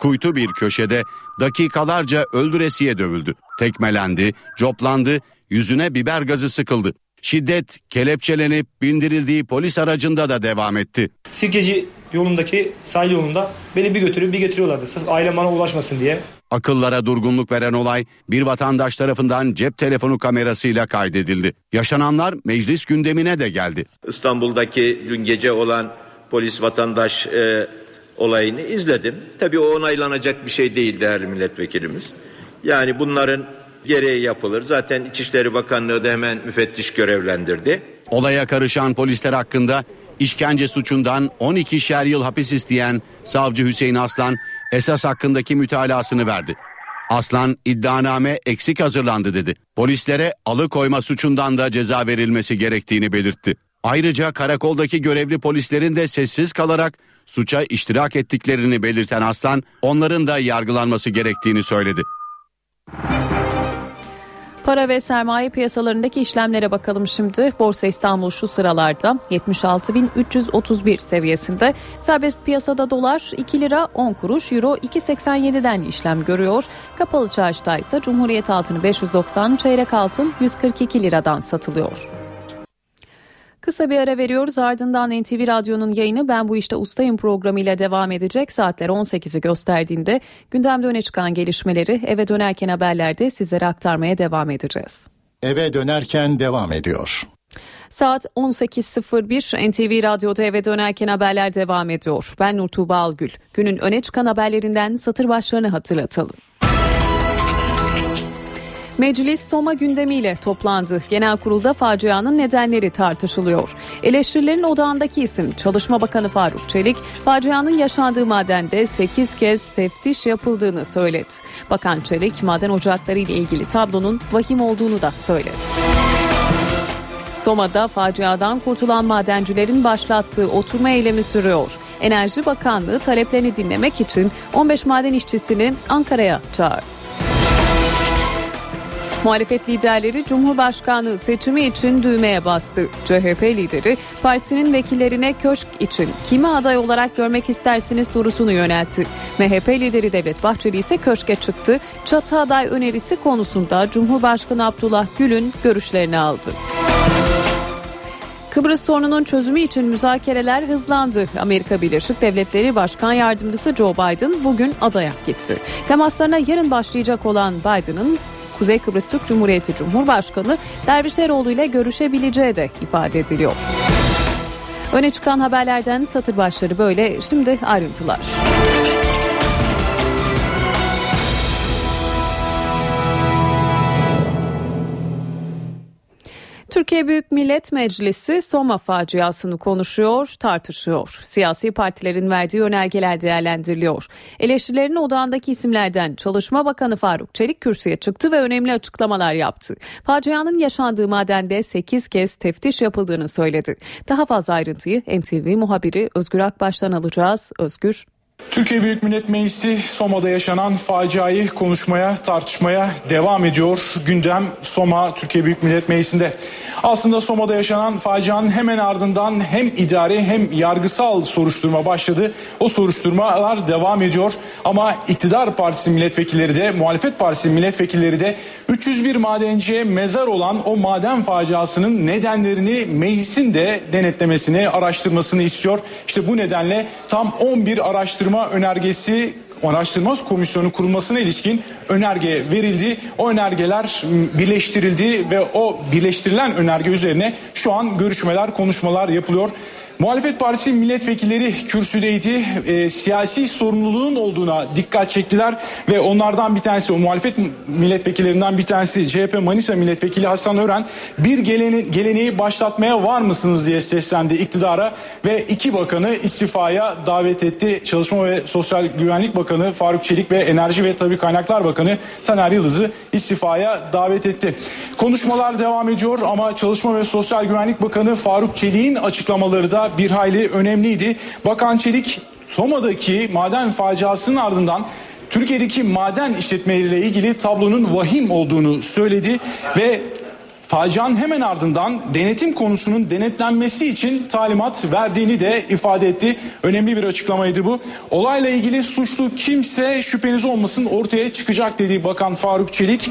[0.00, 1.02] Kuytu bir köşede
[1.40, 3.34] dakikalarca öldüresiye dövüldü.
[3.58, 5.18] Tekmelendi, coplandı,
[5.50, 6.94] yüzüne biber gazı sıkıldı.
[7.22, 11.10] Şiddet kelepçelenip bindirildiği polis aracında da devam etti.
[11.30, 14.86] Sirkeci yolundaki sahil yolunda beni bir götürüp bir getiriyorlardı.
[14.86, 16.20] Sırf ailem bana ulaşmasın diye.
[16.50, 21.52] Akıllara durgunluk veren olay bir vatandaş tarafından cep telefonu kamerasıyla kaydedildi.
[21.72, 23.84] Yaşananlar meclis gündemine de geldi.
[24.08, 25.92] İstanbul'daki dün gece olan
[26.30, 27.66] polis vatandaş e,
[28.16, 29.14] olayını izledim.
[29.38, 32.10] Tabii o onaylanacak bir şey değil değerli milletvekilimiz.
[32.64, 33.46] Yani bunların
[33.86, 34.62] gereği yapılır.
[34.62, 37.82] Zaten İçişleri Bakanlığı da hemen müfettiş görevlendirdi.
[38.10, 39.84] Olaya karışan polisler hakkında
[40.18, 44.36] işkence suçundan 12'şer yıl hapis isteyen savcı Hüseyin Aslan
[44.72, 46.56] esas hakkındaki mütalasını verdi.
[47.10, 49.54] Aslan iddianame eksik hazırlandı dedi.
[49.76, 53.54] Polislere alıkoyma suçundan da ceza verilmesi gerektiğini belirtti.
[53.82, 61.10] Ayrıca karakoldaki görevli polislerin de sessiz kalarak suça iştirak ettiklerini belirten Aslan onların da yargılanması
[61.10, 62.02] gerektiğini söyledi.
[64.64, 67.52] Para ve sermaye piyasalarındaki işlemlere bakalım şimdi.
[67.58, 71.74] Borsa İstanbul şu sıralarda 76.331 seviyesinde.
[72.00, 76.64] Serbest piyasada dolar 2 lira 10 kuruş, euro 2.87'den işlem görüyor.
[76.98, 82.08] Kapalı çarşıda ise Cumhuriyet altını 590, çeyrek altın 142 liradan satılıyor.
[83.62, 88.52] Kısa bir ara veriyoruz ardından NTV Radyo'nun yayını Ben Bu İşte Ustayım programıyla devam edecek.
[88.52, 90.20] Saatler 18'i gösterdiğinde
[90.50, 95.06] gündemde öne çıkan gelişmeleri eve dönerken haberlerde sizlere aktarmaya devam edeceğiz.
[95.42, 97.22] Eve dönerken devam ediyor.
[97.90, 102.34] Saat 18.01 NTV Radyo'da eve dönerken haberler devam ediyor.
[102.40, 103.30] Ben Nur Tuğba Algül.
[103.54, 106.36] Günün öne çıkan haberlerinden satır başlarını hatırlatalım.
[108.98, 111.02] Meclis Soma gündemiyle toplandı.
[111.10, 113.74] Genel kurulda facianın nedenleri tartışılıyor.
[114.02, 121.28] Eleştirilerin odağındaki isim Çalışma Bakanı Faruk Çelik, facianın yaşandığı madende 8 kez teftiş yapıldığını söyledi.
[121.70, 125.56] Bakan Çelik, maden ocakları ile ilgili tablonun vahim olduğunu da söyledi.
[127.40, 131.78] Soma'da faciadan kurtulan madencilerin başlattığı oturma eylemi sürüyor.
[132.00, 137.11] Enerji Bakanlığı taleplerini dinlemek için 15 maden işçisini Ankara'ya çağırdı.
[139.24, 142.88] Muhalefet liderleri Cumhurbaşkanlığı seçimi için düğmeye bastı.
[143.04, 149.06] CHP lideri partisinin vekillerine köşk için kimi aday olarak görmek istersiniz sorusunu yöneltti.
[149.38, 151.80] MHP lideri Devlet Bahçeli ise köşke çıktı.
[152.04, 156.52] Çatı aday önerisi konusunda Cumhurbaşkanı Abdullah Gül'ün görüşlerini aldı.
[158.50, 161.28] Kıbrıs sorununun çözümü için müzakereler hızlandı.
[161.40, 165.58] Amerika Birleşik Devletleri Başkan Yardımcısı Joe Biden bugün adaya gitti.
[165.88, 168.18] Temaslarına yarın başlayacak olan Biden'ın
[168.62, 173.52] Kuzey Kıbrıs Türk Cumhuriyeti Cumhurbaşkanı Dervişeroğlu ile görüşebileceği de ifade ediliyor.
[174.92, 177.20] Öne çıkan haberlerden satır başları böyle.
[177.20, 178.20] Şimdi ayrıntılar.
[186.72, 191.18] Türkiye Büyük Millet Meclisi Soma faciasını konuşuyor, tartışıyor.
[191.22, 194.06] Siyasi partilerin verdiği önergeler değerlendiriliyor.
[194.40, 199.76] Eleştirilerin odağındaki isimlerden Çalışma Bakanı Faruk Çelik kürsüye çıktı ve önemli açıklamalar yaptı.
[200.04, 203.74] Facianın yaşandığı madende 8 kez teftiş yapıldığını söyledi.
[204.08, 207.52] Daha fazla ayrıntıyı NTV muhabiri Özgür Akbaş'tan alacağız.
[207.58, 208.04] Özgür.
[208.50, 213.94] Türkiye Büyük Millet Meclisi Soma'da yaşanan faciayı konuşmaya, tartışmaya devam ediyor.
[214.06, 216.36] Gündem Soma Türkiye Büyük Millet Meclisi'nde.
[216.82, 222.32] Aslında Soma'da yaşanan facianın hemen ardından hem idari hem yargısal soruşturma başladı.
[222.60, 224.32] O soruşturmalar devam ediyor.
[224.64, 228.36] Ama iktidar partisi milletvekilleri de, muhalefet partisi milletvekilleri de
[228.68, 235.78] 301 madenciye mezar olan o maden faciasının nedenlerini meclisin de denetlemesini, araştırmasını istiyor.
[236.08, 239.34] İşte bu nedenle tam 11 araştırma önergesi
[239.68, 242.96] araştırma komisyonu kurulmasına ilişkin önerge verildi.
[243.18, 244.02] O önergeler
[244.38, 249.50] birleştirildi ve o birleştirilen önerge üzerine şu an görüşmeler, konuşmalar yapılıyor.
[249.98, 252.44] Muhalefet Partisi milletvekilleri kürsüdeydi.
[252.66, 255.54] E, siyasi sorumluluğun olduğuna dikkat çektiler
[255.88, 257.34] ve onlardan bir tanesi o muhalefet
[257.68, 260.86] milletvekillerinden bir tanesi CHP Manisa milletvekili Hasan Ören
[261.18, 267.80] bir gelene, geleneği başlatmaya var mısınız diye seslendi iktidara ve iki bakanı istifaya davet etti.
[267.84, 272.90] Çalışma ve Sosyal Güvenlik Bakanı Faruk Çelik ve Enerji ve Tabi Kaynaklar Bakanı Taner Yıldız'ı
[273.12, 274.54] istifaya davet etti.
[274.96, 280.48] Konuşmalar devam ediyor ama Çalışma ve Sosyal Güvenlik Bakanı Faruk Çelik'in açıklamaları da bir hayli
[280.48, 281.16] önemliydi.
[281.46, 284.86] Bakan Çelik Soma'daki maden faciasının ardından
[285.30, 289.38] Türkiye'deki maden işletmeleriyle ilgili tablonun vahim olduğunu söyledi
[289.76, 290.02] ve
[290.68, 296.36] facianın hemen ardından denetim konusunun denetlenmesi için talimat verdiğini de ifade etti.
[296.62, 297.80] Önemli bir açıklamaydı bu.
[298.10, 303.10] Olayla ilgili suçlu kimse şüpheniz olmasın ortaya çıkacak dedi Bakan Faruk Çelik.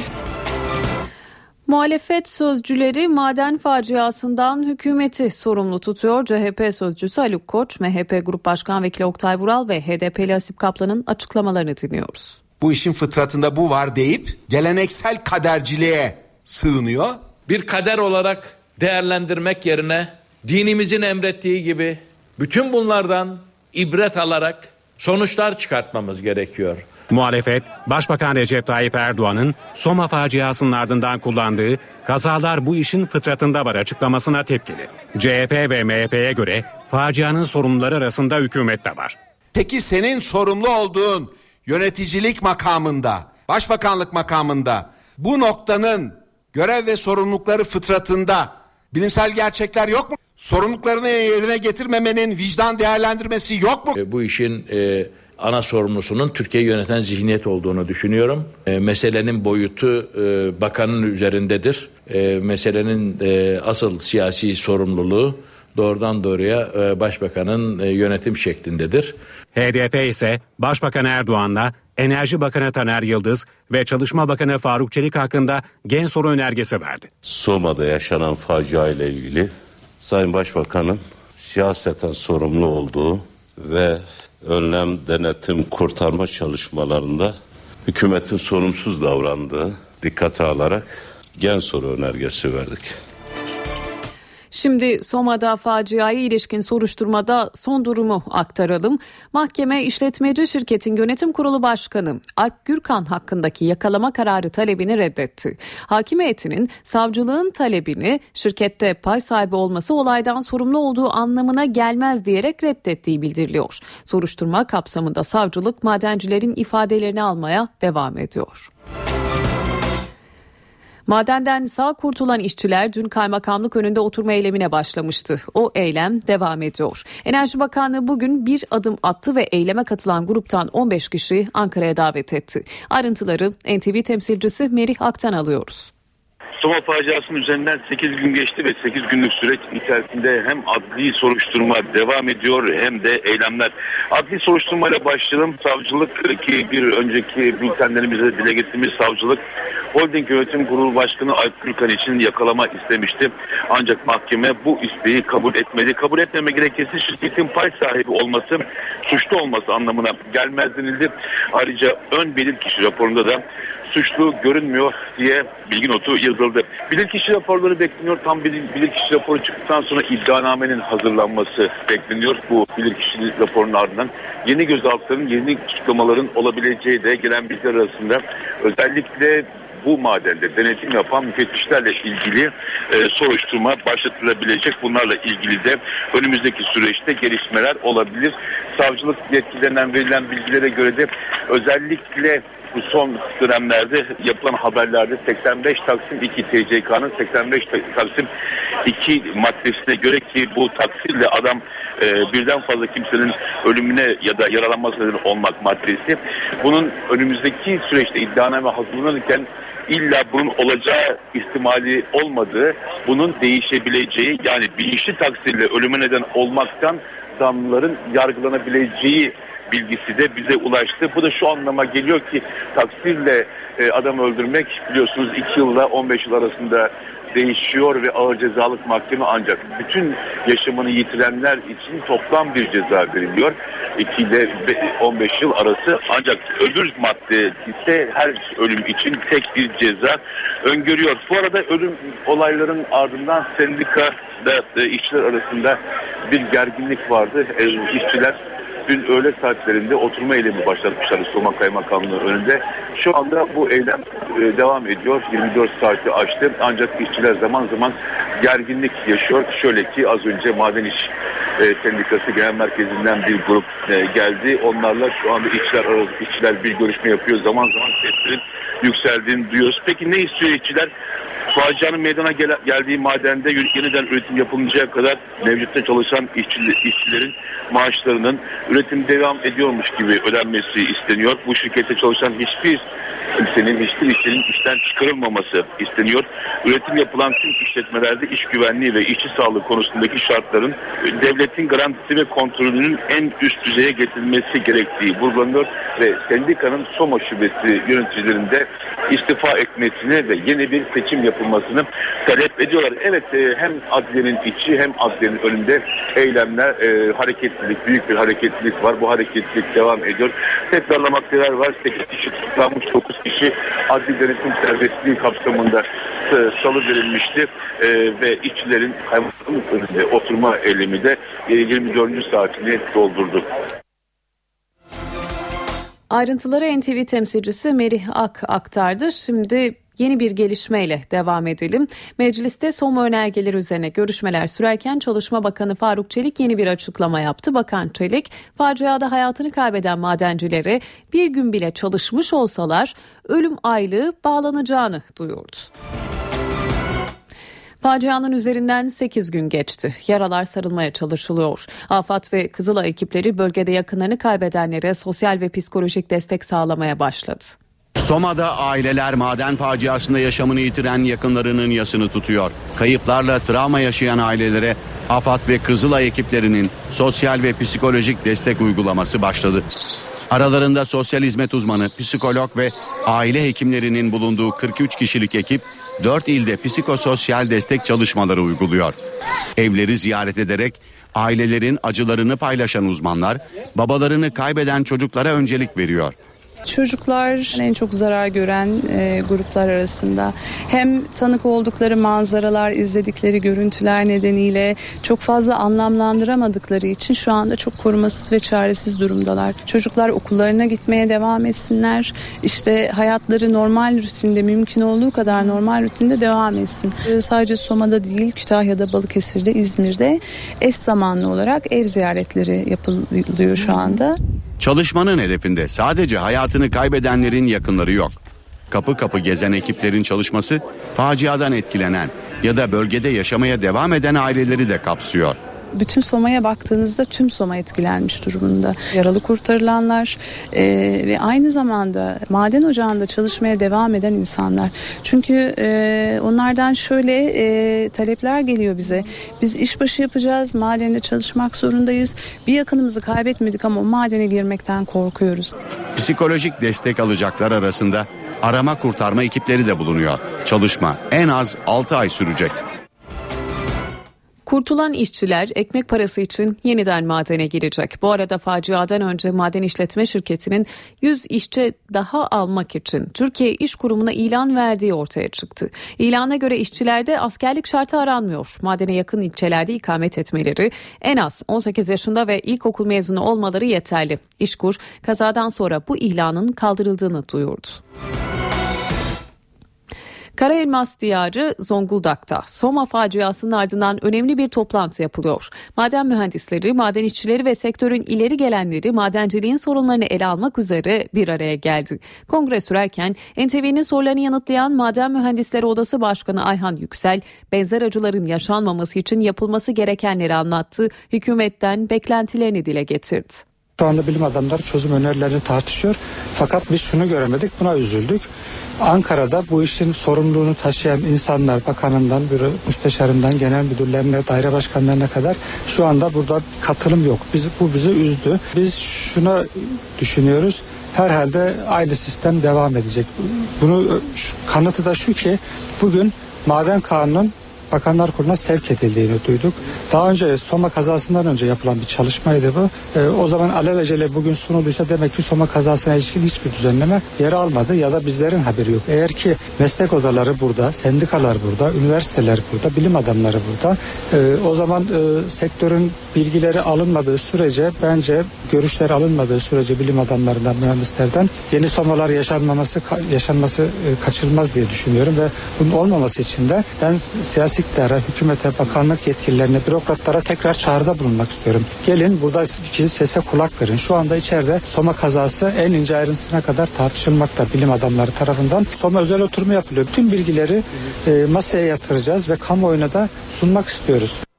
[1.71, 6.25] Muhalefet sözcüleri maden faciasından hükümeti sorumlu tutuyor.
[6.25, 11.77] CHP sözcüsü Haluk Koç, MHP Grup Başkan Vekili Oktay Vural ve HDP'li Asip Kaplan'ın açıklamalarını
[11.77, 12.41] dinliyoruz.
[12.61, 17.09] Bu işin fıtratında bu var deyip geleneksel kaderciliğe sığınıyor.
[17.49, 20.07] Bir kader olarak değerlendirmek yerine
[20.47, 21.99] dinimizin emrettiği gibi
[22.39, 23.37] bütün bunlardan
[23.73, 26.77] ibret alarak sonuçlar çıkartmamız gerekiyor.
[27.11, 34.43] Muhalefet, Başbakan Recep Tayyip Erdoğan'ın Soma faciasının ardından kullandığı kazalar bu işin fıtratında var açıklamasına
[34.43, 34.87] tepkili.
[35.17, 39.17] CHP ve MHP'ye göre facianın sorumluları arasında hükümet de var.
[39.53, 41.33] Peki senin sorumlu olduğun
[41.65, 46.13] yöneticilik makamında, başbakanlık makamında bu noktanın
[46.53, 48.53] görev ve sorumlulukları fıtratında
[48.93, 50.15] bilimsel gerçekler yok mu?
[50.35, 53.93] Sorumluluklarını yerine getirmemenin vicdan değerlendirmesi yok mu?
[54.05, 55.05] Bu işin e,
[55.41, 58.45] ana sorumlusunun Türkiye yöneten zihniyet olduğunu düşünüyorum.
[58.67, 61.89] E, meselenin boyutu e, bakanın üzerindedir.
[62.09, 65.35] E, meselenin e, asıl siyasi sorumluluğu
[65.77, 69.15] doğrudan doğruya e, başbakanın e, yönetim şeklindedir.
[69.55, 76.07] HDP ise Başbakan Erdoğan'la Enerji Bakanı Taner Yıldız ve Çalışma Bakanı Faruk Çelik hakkında gen
[76.07, 77.09] soru önergesi verdi.
[77.21, 79.49] Soma'da yaşanan facia ile ilgili
[80.01, 80.99] Sayın Başbakan'ın
[81.35, 83.19] siyaseten sorumlu olduğu
[83.57, 83.97] ve
[84.45, 87.35] önlem, denetim, kurtarma çalışmalarında
[87.87, 89.73] hükümetin sorumsuz davrandığı
[90.03, 90.87] dikkate alarak
[91.39, 93.10] gen soru önergesi verdik.
[94.51, 98.99] Şimdi Soma'da faciaya ilişkin soruşturmada son durumu aktaralım.
[99.33, 105.57] Mahkeme işletmeci şirketin yönetim kurulu başkanı Alp Gürkan hakkındaki yakalama kararı talebini reddetti.
[105.87, 113.21] Hakim heyetinin savcılığın talebini şirkette pay sahibi olması olaydan sorumlu olduğu anlamına gelmez diyerek reddettiği
[113.21, 113.79] bildiriliyor.
[114.05, 118.69] Soruşturma kapsamında savcılık madencilerin ifadelerini almaya devam ediyor.
[121.11, 125.41] Madenden sağ kurtulan işçiler dün kaymakamlık önünde oturma eylemine başlamıştı.
[125.53, 127.03] O eylem devam ediyor.
[127.25, 132.63] Enerji Bakanlığı bugün bir adım attı ve eyleme katılan gruptan 15 kişi Ankara'ya davet etti.
[132.89, 135.91] Ayrıntıları NTV temsilcisi Merih Ak'tan alıyoruz.
[136.61, 142.29] Soma faciasının üzerinden 8 gün geçti ve 8 günlük süreç içerisinde hem adli soruşturma devam
[142.29, 143.71] ediyor hem de eylemler.
[144.11, 145.55] Adli soruşturmayla başlayalım.
[145.67, 149.39] Savcılık ki bir önceki bültenlerimizde dile getirdiğimiz savcılık
[149.93, 153.31] Holding Yönetim Kurulu Başkanı Alp Gürkan için yakalama istemişti.
[153.69, 155.93] Ancak mahkeme bu isteği kabul etmedi.
[155.93, 158.57] Kabul etmeme gerekçesi şirketin pay sahibi olması,
[159.03, 161.09] suçlu olması anlamına gelmez denildi.
[161.53, 163.43] Ayrıca ön bilirkişi raporunda da
[163.91, 166.61] suçlu görünmüyor diye bilgi notu yazıldı.
[166.91, 168.17] Bilirkişi raporları bekleniyor.
[168.23, 172.35] Tam bilir, bilirkişi raporu çıktıktan sonra iddianamenin hazırlanması bekleniyor.
[172.49, 174.09] Bu bilirkişi raporunun ardından
[174.47, 178.21] yeni gözaltıların, yeni tutuklamaların olabileceği de gelen bilgiler arasında
[178.63, 179.45] özellikle
[179.85, 182.43] bu madende denetim yapan müfettişlerle ilgili
[182.91, 184.73] e, soruşturma başlatılabilecek.
[184.81, 185.77] Bunlarla ilgili de
[186.13, 188.33] önümüzdeki süreçte gelişmeler olabilir.
[188.77, 191.07] Savcılık yetkililerinden verilen bilgilere göre de
[191.49, 192.41] özellikle
[192.75, 198.27] bu son dönemlerde yapılan haberlerde 85 Taksim 2 TCK'nın 85 Taksim
[198.85, 201.61] 2 maddesine göre ki bu taksirle adam
[202.01, 203.31] e, birden fazla kimsenin
[203.65, 206.17] ölümüne ya da yaralanmasına olmak maddesi.
[206.63, 209.47] Bunun önümüzdeki süreçte iddianame hazırlanırken
[209.87, 212.75] illa bunun olacağı ihtimali olmadığı,
[213.07, 216.97] bunun değişebileceği yani bilinçli taksirle ölüme neden olmaktan
[217.39, 219.33] zanlıların yargılanabileceği
[219.71, 221.09] bilgisi de bize ulaştı.
[221.15, 222.41] Bu da şu anlama geliyor ki
[222.75, 223.45] taksirle
[223.79, 226.91] e, adam öldürmek biliyorsunuz 2 yılla 15 yıl arasında
[227.35, 230.15] değişiyor ve ağır cezalık mahkeme ancak bütün
[230.47, 233.51] yaşamını yitirenler için toplam bir ceza veriliyor.
[233.99, 234.49] 2 ile
[235.01, 240.15] 15 yıl arası ancak öbür madde ise her ölüm için tek bir ceza
[240.63, 241.15] öngörüyor.
[241.29, 244.09] Bu arada ölüm olayların ardından sendika
[244.45, 245.79] da işçiler arasında
[246.31, 247.45] bir gerginlik vardı.
[247.59, 247.63] E,
[247.97, 248.35] işçiler
[248.91, 252.61] dün öğle saatlerinde oturma eylemi başlatmışlar Soma Kaymakamlığı önünde.
[252.95, 254.01] Şu anda bu eylem
[254.37, 255.21] e, devam ediyor.
[255.31, 256.51] 24 saati aştı.
[256.61, 257.93] Ancak işçiler zaman zaman
[258.41, 259.43] gerginlik yaşıyor.
[259.61, 261.09] Şöyle ki az önce Maden İş
[261.59, 264.59] e, Sendikası Genel Merkezi'nden bir grup e, geldi.
[264.63, 265.85] Onlarla şu anda işçiler,
[266.21, 267.43] işçiler bir görüşme yapıyor.
[267.43, 268.41] Zaman zaman seslerin
[268.83, 269.81] yükseldiğini duyuyoruz.
[269.85, 270.89] Peki ne istiyor işçiler?
[271.55, 275.15] facianın meydana gel geldiği madende yeniden üretim yapılıncaya kadar
[275.45, 277.33] mevcutta çalışan işçilerin
[277.71, 278.39] maaşlarının
[278.69, 281.37] üretim devam ediyormuş gibi ödenmesi isteniyor.
[281.47, 282.81] Bu şirkette çalışan hiçbir
[283.37, 286.23] kimsenin, hiçbir işçinin işten çıkarılmaması isteniyor.
[286.65, 290.75] Üretim yapılan tüm işletmelerde iş güvenliği ve işçi sağlığı konusundaki şartların
[291.21, 295.65] devletin garantisi ve kontrolünün en üst düzeye getirilmesi gerektiği vurgulanıyor
[296.01, 298.65] ve sendikanın Soma şubesi yöneticilerinde
[299.11, 301.83] istifa etmesini ve yeni bir seçim yapılmasını
[302.25, 302.93] talep ediyorlar.
[303.03, 305.81] Evet e, hem adliyenin içi hem adliyenin önünde
[306.15, 309.01] eylemler, e, hareketlilik, büyük bir hareketlilik var.
[309.01, 310.29] Bu hareketlilik devam ediyor.
[310.71, 311.73] Tekrarlamaktalar var.
[311.83, 313.53] 8 kişi tutuklanmış, 9 kişi
[313.89, 315.83] adli denetim serbestliği kapsamında
[316.31, 317.47] e, salı verilmişti.
[317.81, 317.87] E,
[318.21, 321.17] ve işçilerin kaymakamlık önünde oturma eylemi de
[321.49, 322.31] 24.
[322.31, 323.43] saatini doldurdu.
[326.11, 329.11] Ayrıntıları NTV temsilcisi Merih Ak aktardı.
[329.11, 331.87] Şimdi Yeni bir gelişmeyle devam edelim.
[332.17, 337.53] Mecliste Soma önergeleri üzerine görüşmeler sürerken Çalışma Bakanı Faruk Çelik yeni bir açıklama yaptı.
[337.53, 340.81] Bakan Çelik, faciada hayatını kaybeden madencilere
[341.13, 342.93] bir gün bile çalışmış olsalar
[343.27, 345.57] ölüm aylığı bağlanacağını duyurdu.
[347.81, 349.95] Facianın üzerinden 8 gün geçti.
[350.07, 351.65] Yaralar sarılmaya çalışılıyor.
[351.89, 357.43] Afat ve Kızılay ekipleri bölgede yakınlarını kaybedenlere sosyal ve psikolojik destek sağlamaya başladı.
[357.95, 362.51] Soma'da aileler maden faciasında yaşamını yitiren yakınlarının yasını tutuyor.
[362.75, 364.75] Kayıplarla travma yaşayan ailelere
[365.09, 369.63] AFAD ve Kızılay ekiplerinin sosyal ve psikolojik destek uygulaması başladı.
[370.29, 372.69] Aralarında sosyal hizmet uzmanı, psikolog ve
[373.05, 375.61] aile hekimlerinin bulunduğu 43 kişilik ekip
[376.03, 378.93] 4 ilde psikososyal destek çalışmaları uyguluyor.
[379.57, 380.81] Evleri ziyaret ederek
[381.15, 383.37] ailelerin acılarını paylaşan uzmanlar
[383.75, 386.13] babalarını kaybeden çocuklara öncelik veriyor.
[386.65, 390.33] Çocuklar en çok zarar gören e, gruplar arasında
[390.67, 398.31] hem tanık oldukları manzaralar, izledikleri görüntüler nedeniyle çok fazla anlamlandıramadıkları için şu anda çok korumasız
[398.31, 399.55] ve çaresiz durumdalar.
[399.65, 402.13] Çocuklar okullarına gitmeye devam etsinler.
[402.43, 406.93] İşte hayatları normal rutinde mümkün olduğu kadar normal rutinde devam etsin.
[407.09, 410.19] E, sadece Soma'da değil, Kütahya'da, Balıkesir'de, İzmir'de
[410.61, 414.17] eş zamanlı olarak ev ziyaretleri yapılıyor şu anda.
[414.61, 418.11] Çalışmanın hedefinde sadece hayatını kaybedenlerin yakınları yok.
[418.69, 420.59] Kapı kapı gezen ekiplerin çalışması
[420.95, 422.09] faciadan etkilenen
[422.43, 425.35] ya da bölgede yaşamaya devam eden aileleri de kapsıyor
[425.79, 428.73] bütün Soma'ya baktığınızda tüm Soma etkilenmiş durumunda.
[428.95, 430.17] Yaralı kurtarılanlar
[430.53, 430.63] e,
[431.07, 434.69] ve aynı zamanda maden ocağında çalışmaya devam eden insanlar.
[435.03, 439.03] Çünkü e, onlardan şöyle e, talepler geliyor bize.
[439.41, 442.15] Biz işbaşı yapacağız, madende çalışmak zorundayız.
[442.47, 445.53] Bir yakınımızı kaybetmedik ama madene girmekten korkuyoruz.
[445.97, 448.07] Psikolojik destek alacaklar arasında
[448.41, 450.19] arama kurtarma ekipleri de bulunuyor.
[450.45, 452.51] Çalışma en az 6 ay sürecek.
[454.51, 458.01] Kurtulan işçiler ekmek parası için yeniden madene girecek.
[458.01, 460.65] Bu arada faciadan önce maden işletme şirketinin
[461.01, 465.69] 100 işçi daha almak için Türkiye İş Kurumu'na ilan verdiği ortaya çıktı.
[465.99, 468.57] İlana göre işçilerde askerlik şartı aranmıyor.
[468.61, 470.71] Madene yakın ilçelerde ikamet etmeleri,
[471.01, 474.19] en az 18 yaşında ve ilkokul mezunu olmaları yeterli.
[474.39, 477.67] İşkur kazadan sonra bu ilanın kaldırıldığını duyurdu.
[480.41, 485.49] Kara Elmas Diyarı Zonguldak'ta Soma faciasının ardından önemli bir toplantı yapılıyor.
[485.77, 491.55] Maden mühendisleri, maden işçileri ve sektörün ileri gelenleri madenciliğin sorunlarını ele almak üzere bir araya
[491.55, 491.99] geldi.
[492.27, 497.21] Kongre sürerken NTV'nin sorularını yanıtlayan Maden Mühendisleri Odası Başkanı Ayhan Yüksel,
[497.51, 503.50] benzer acıların yaşanmaması için yapılması gerekenleri anlattı, hükümetten beklentilerini dile getirdi.
[503.81, 505.95] Şu anda bilim adamları çözüm önerilerini tartışıyor.
[506.35, 508.21] Fakat biz şunu göremedik, buna üzüldük.
[508.81, 515.35] Ankara'da bu işin sorumluluğunu taşıyan insanlar bakanından, büro, müsteşarından, genel müdürlerine, daire başkanlarına kadar
[515.67, 517.19] şu anda burada katılım yok.
[517.33, 518.39] Biz, bu bizi üzdü.
[518.55, 519.43] Biz şuna
[519.99, 520.61] düşünüyoruz.
[520.93, 523.05] Herhalde aynı sistem devam edecek.
[523.61, 524.01] Bunu
[524.47, 525.39] kanıtı da şu ki
[525.81, 526.13] bugün
[526.45, 527.33] maden kanunun
[527.71, 529.53] Bakanlar Kurulu'na sevk edildiğini duyduk.
[529.91, 532.99] Daha önce Soma kazasından önce yapılan bir çalışmaydı bu.
[532.99, 537.75] E, o zaman alelacele bugün sunulduysa demek ki Soma kazasına ilişkin hiçbir düzenleme yer almadı
[537.75, 538.81] ya da bizlerin haberi yok.
[538.87, 543.77] Eğer ki meslek odaları burada, sendikalar burada, üniversiteler burada, bilim adamları burada.
[544.13, 551.29] E, o zaman e, sektörün bilgileri alınmadığı sürece bence görüşler alınmadığı sürece bilim adamlarından, mühendislerden
[551.51, 555.27] yeni somalar yaşanmaması yaşanması e, kaçırılmaz diye düşünüyorum ve
[555.59, 556.97] bunun olmaması için de ben
[557.33, 561.65] siyasi iktidara, hükümete, bakanlık yetkililerine, bürokratlara tekrar çağrıda bulunmak istiyorum.
[561.85, 563.77] Gelin burada sese kulak verin.
[563.77, 568.67] Şu anda içeride Soma kazası en ince ayrıntısına kadar tartışılmakta bilim adamları tarafından.
[568.79, 569.85] Soma özel oturumu yapılıyor.
[569.93, 570.63] Tüm bilgileri
[571.07, 573.09] e, masaya yatıracağız ve kamuoyuna da
[573.39, 574.30] sunmak istiyoruz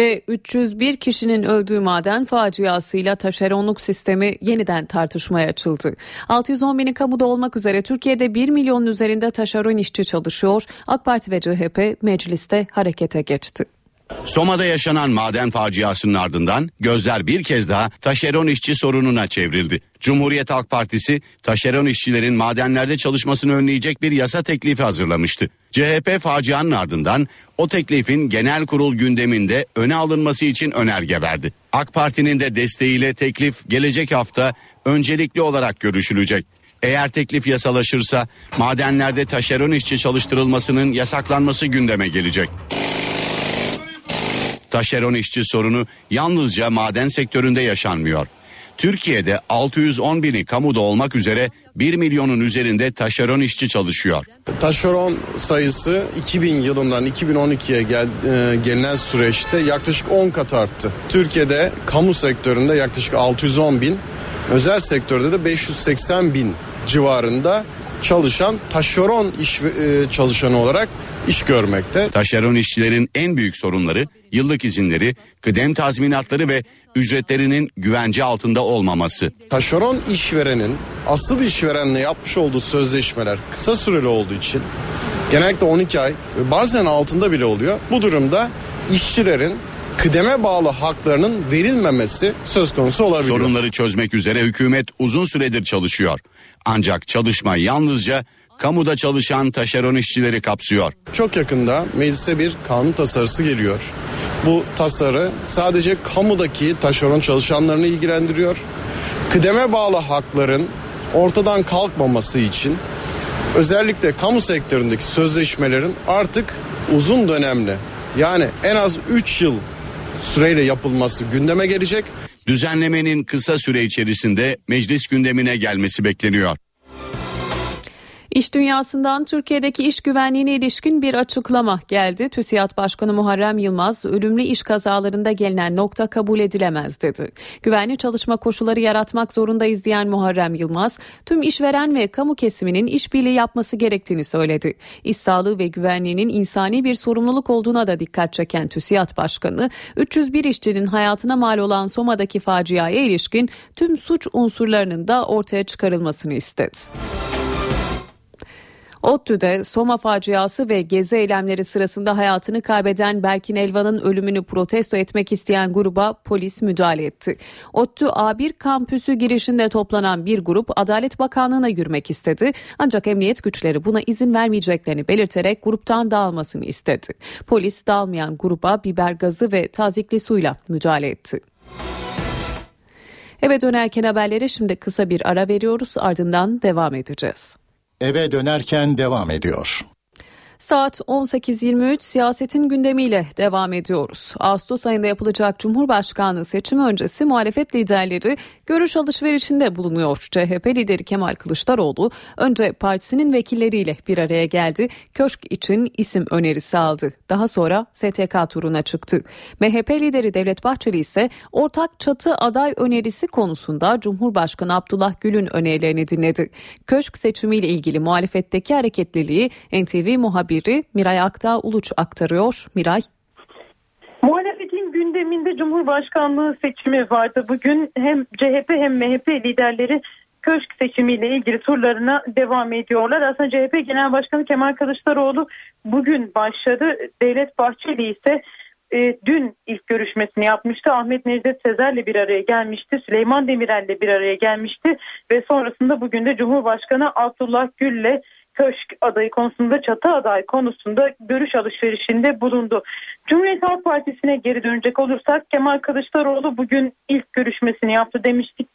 [0.00, 5.96] ve 301 kişinin öldüğü maden faciasıyla taşeronluk sistemi yeniden tartışmaya açıldı.
[6.28, 10.64] 610 bini kamuda olmak üzere Türkiye'de 1 milyonun üzerinde taşeron işçi çalışıyor.
[10.86, 13.79] AK Parti ve CHP mecliste harekete geçti.
[14.24, 19.80] Soma'da yaşanan maden faciasının ardından gözler bir kez daha taşeron işçi sorununa çevrildi.
[20.00, 25.50] Cumhuriyet Halk Partisi taşeron işçilerin madenlerde çalışmasını önleyecek bir yasa teklifi hazırlamıştı.
[25.70, 31.52] CHP facianın ardından o teklifin genel kurul gündeminde öne alınması için önerge verdi.
[31.72, 34.54] AK Parti'nin de desteğiyle teklif gelecek hafta
[34.84, 36.46] öncelikli olarak görüşülecek.
[36.82, 42.48] Eğer teklif yasalaşırsa madenlerde taşeron işçi çalıştırılmasının yasaklanması gündeme gelecek.
[44.70, 48.26] Taşeron işçi sorunu yalnızca maden sektöründe yaşanmıyor.
[48.80, 54.26] Türkiye'de 610 bini kamuda olmak üzere 1 milyonun üzerinde taşeron işçi çalışıyor.
[54.60, 60.92] Taşeron sayısı 2000 yılından 2012'ye gel, e, gelinen süreçte yaklaşık 10 kat arttı.
[61.08, 63.98] Türkiye'de kamu sektöründe yaklaşık 610 bin,
[64.50, 66.54] özel sektörde de 580 bin
[66.86, 67.64] civarında
[68.02, 70.88] çalışan taşeron iş e, çalışanı olarak
[71.28, 72.08] iş görmekte.
[72.10, 76.62] Taşeron işçilerin en büyük sorunları yıllık izinleri, kıdem tazminatları ve
[76.94, 79.32] ücretlerinin güvence altında olmaması.
[79.50, 84.62] Taşeron işverenin asıl işverenle yapmış olduğu sözleşmeler kısa süreli olduğu için
[85.30, 86.12] genellikle 12 ay
[86.50, 87.78] bazen altında bile oluyor.
[87.90, 88.50] Bu durumda
[88.92, 89.54] işçilerin
[89.96, 93.28] kıdeme bağlı haklarının verilmemesi söz konusu olabilir.
[93.28, 96.20] Sorunları çözmek üzere hükümet uzun süredir çalışıyor.
[96.64, 98.24] Ancak çalışma yalnızca
[98.60, 100.92] kamuda çalışan taşeron işçileri kapsıyor.
[101.12, 103.80] Çok yakında meclise bir kanun tasarısı geliyor.
[104.46, 108.56] Bu tasarı sadece kamudaki taşeron çalışanlarını ilgilendiriyor.
[109.30, 110.66] Kıdeme bağlı hakların
[111.14, 112.76] ortadan kalkmaması için
[113.56, 116.54] özellikle kamu sektöründeki sözleşmelerin artık
[116.94, 117.76] uzun dönemli
[118.18, 119.54] yani en az 3 yıl
[120.22, 122.04] süreyle yapılması gündeme gelecek.
[122.46, 126.56] Düzenlemenin kısa süre içerisinde meclis gündemine gelmesi bekleniyor.
[128.34, 132.28] İş dünyasından Türkiye'deki iş güvenliğine ilişkin bir açıklama geldi.
[132.28, 137.30] TÜSİAD Başkanı Muharrem Yılmaz, ölümlü iş kazalarında gelinen nokta kabul edilemez dedi.
[137.62, 143.76] Güvenli çalışma koşulları yaratmak zorundayız diyen Muharrem Yılmaz, tüm işveren ve kamu kesiminin işbirliği yapması
[143.76, 144.74] gerektiğini söyledi.
[145.04, 150.84] İş sağlığı ve güvenliğinin insani bir sorumluluk olduğuna da dikkat çeken TÜSİAD Başkanı, 301 işçinin
[150.84, 156.78] hayatına mal olan Soma'daki faciaya ilişkin tüm suç unsurlarının da ortaya çıkarılmasını istedi.
[159.02, 165.72] ODTÜ'de Soma faciası ve gezi eylemleri sırasında hayatını kaybeden Berkin Elvan'ın ölümünü protesto etmek isteyen
[165.72, 167.36] gruba polis müdahale etti.
[167.72, 172.52] ODTÜ A1 kampüsü girişinde toplanan bir grup Adalet Bakanlığı'na yürümek istedi.
[172.78, 177.08] Ancak emniyet güçleri buna izin vermeyeceklerini belirterek gruptan dağılmasını istedi.
[177.46, 181.40] Polis dağılmayan gruba biber gazı ve tazikli suyla müdahale etti.
[183.42, 187.59] Eve dönerken haberlere şimdi kısa bir ara veriyoruz ardından devam edeceğiz.
[188.00, 189.84] Eve dönerken devam ediyor.
[190.60, 194.34] Saat 18.23 siyasetin gündemiyle devam ediyoruz.
[194.38, 198.36] Ağustos ayında yapılacak Cumhurbaşkanlığı seçimi öncesi muhalefet liderleri
[198.66, 200.16] görüş alışverişinde bulunuyor.
[200.30, 204.88] CHP lideri Kemal Kılıçdaroğlu önce partisinin vekilleriyle bir araya geldi.
[205.14, 207.12] Köşk için isim önerisi aldı.
[207.30, 209.22] Daha sonra STK turuna çıktı.
[209.60, 216.50] MHP lideri Devlet Bahçeli ise ortak çatı aday önerisi konusunda Cumhurbaşkanı Abdullah Gül'ün önerilerini dinledi.
[216.86, 220.18] Köşk seçimiyle ilgili muhalefetteki hareketliliği NTV
[220.50, 222.66] muhabiri Miray Aktağ Uluç aktarıyor.
[222.74, 223.00] Miray.
[224.22, 227.44] Muhalefetin gündeminde Cumhurbaşkanlığı seçimi vardı.
[227.48, 230.00] Bugün hem CHP hem MHP liderleri
[230.42, 233.22] köşk seçimiyle ilgili turlarına devam ediyorlar.
[233.22, 235.48] Aslında CHP Genel Başkanı Kemal Kılıçdaroğlu
[235.84, 236.96] bugün başladı.
[237.22, 238.42] Devlet Bahçeli ise
[238.92, 240.92] e, dün ilk görüşmesini yapmıştı.
[240.92, 243.02] Ahmet Necdet Sezer'le bir araya gelmişti.
[243.06, 244.96] Süleyman Demirel'le bir araya gelmişti.
[245.32, 248.20] Ve sonrasında bugün de Cumhurbaşkanı Abdullah Gül'le
[248.60, 252.82] köşk adayı konusunda çatı aday konusunda görüş alışverişinde bulundu.
[253.26, 258.68] Cumhuriyet Halk Partisi'ne geri dönecek olursak Kemal Kılıçdaroğlu bugün ilk görüşmesini yaptı demiştik.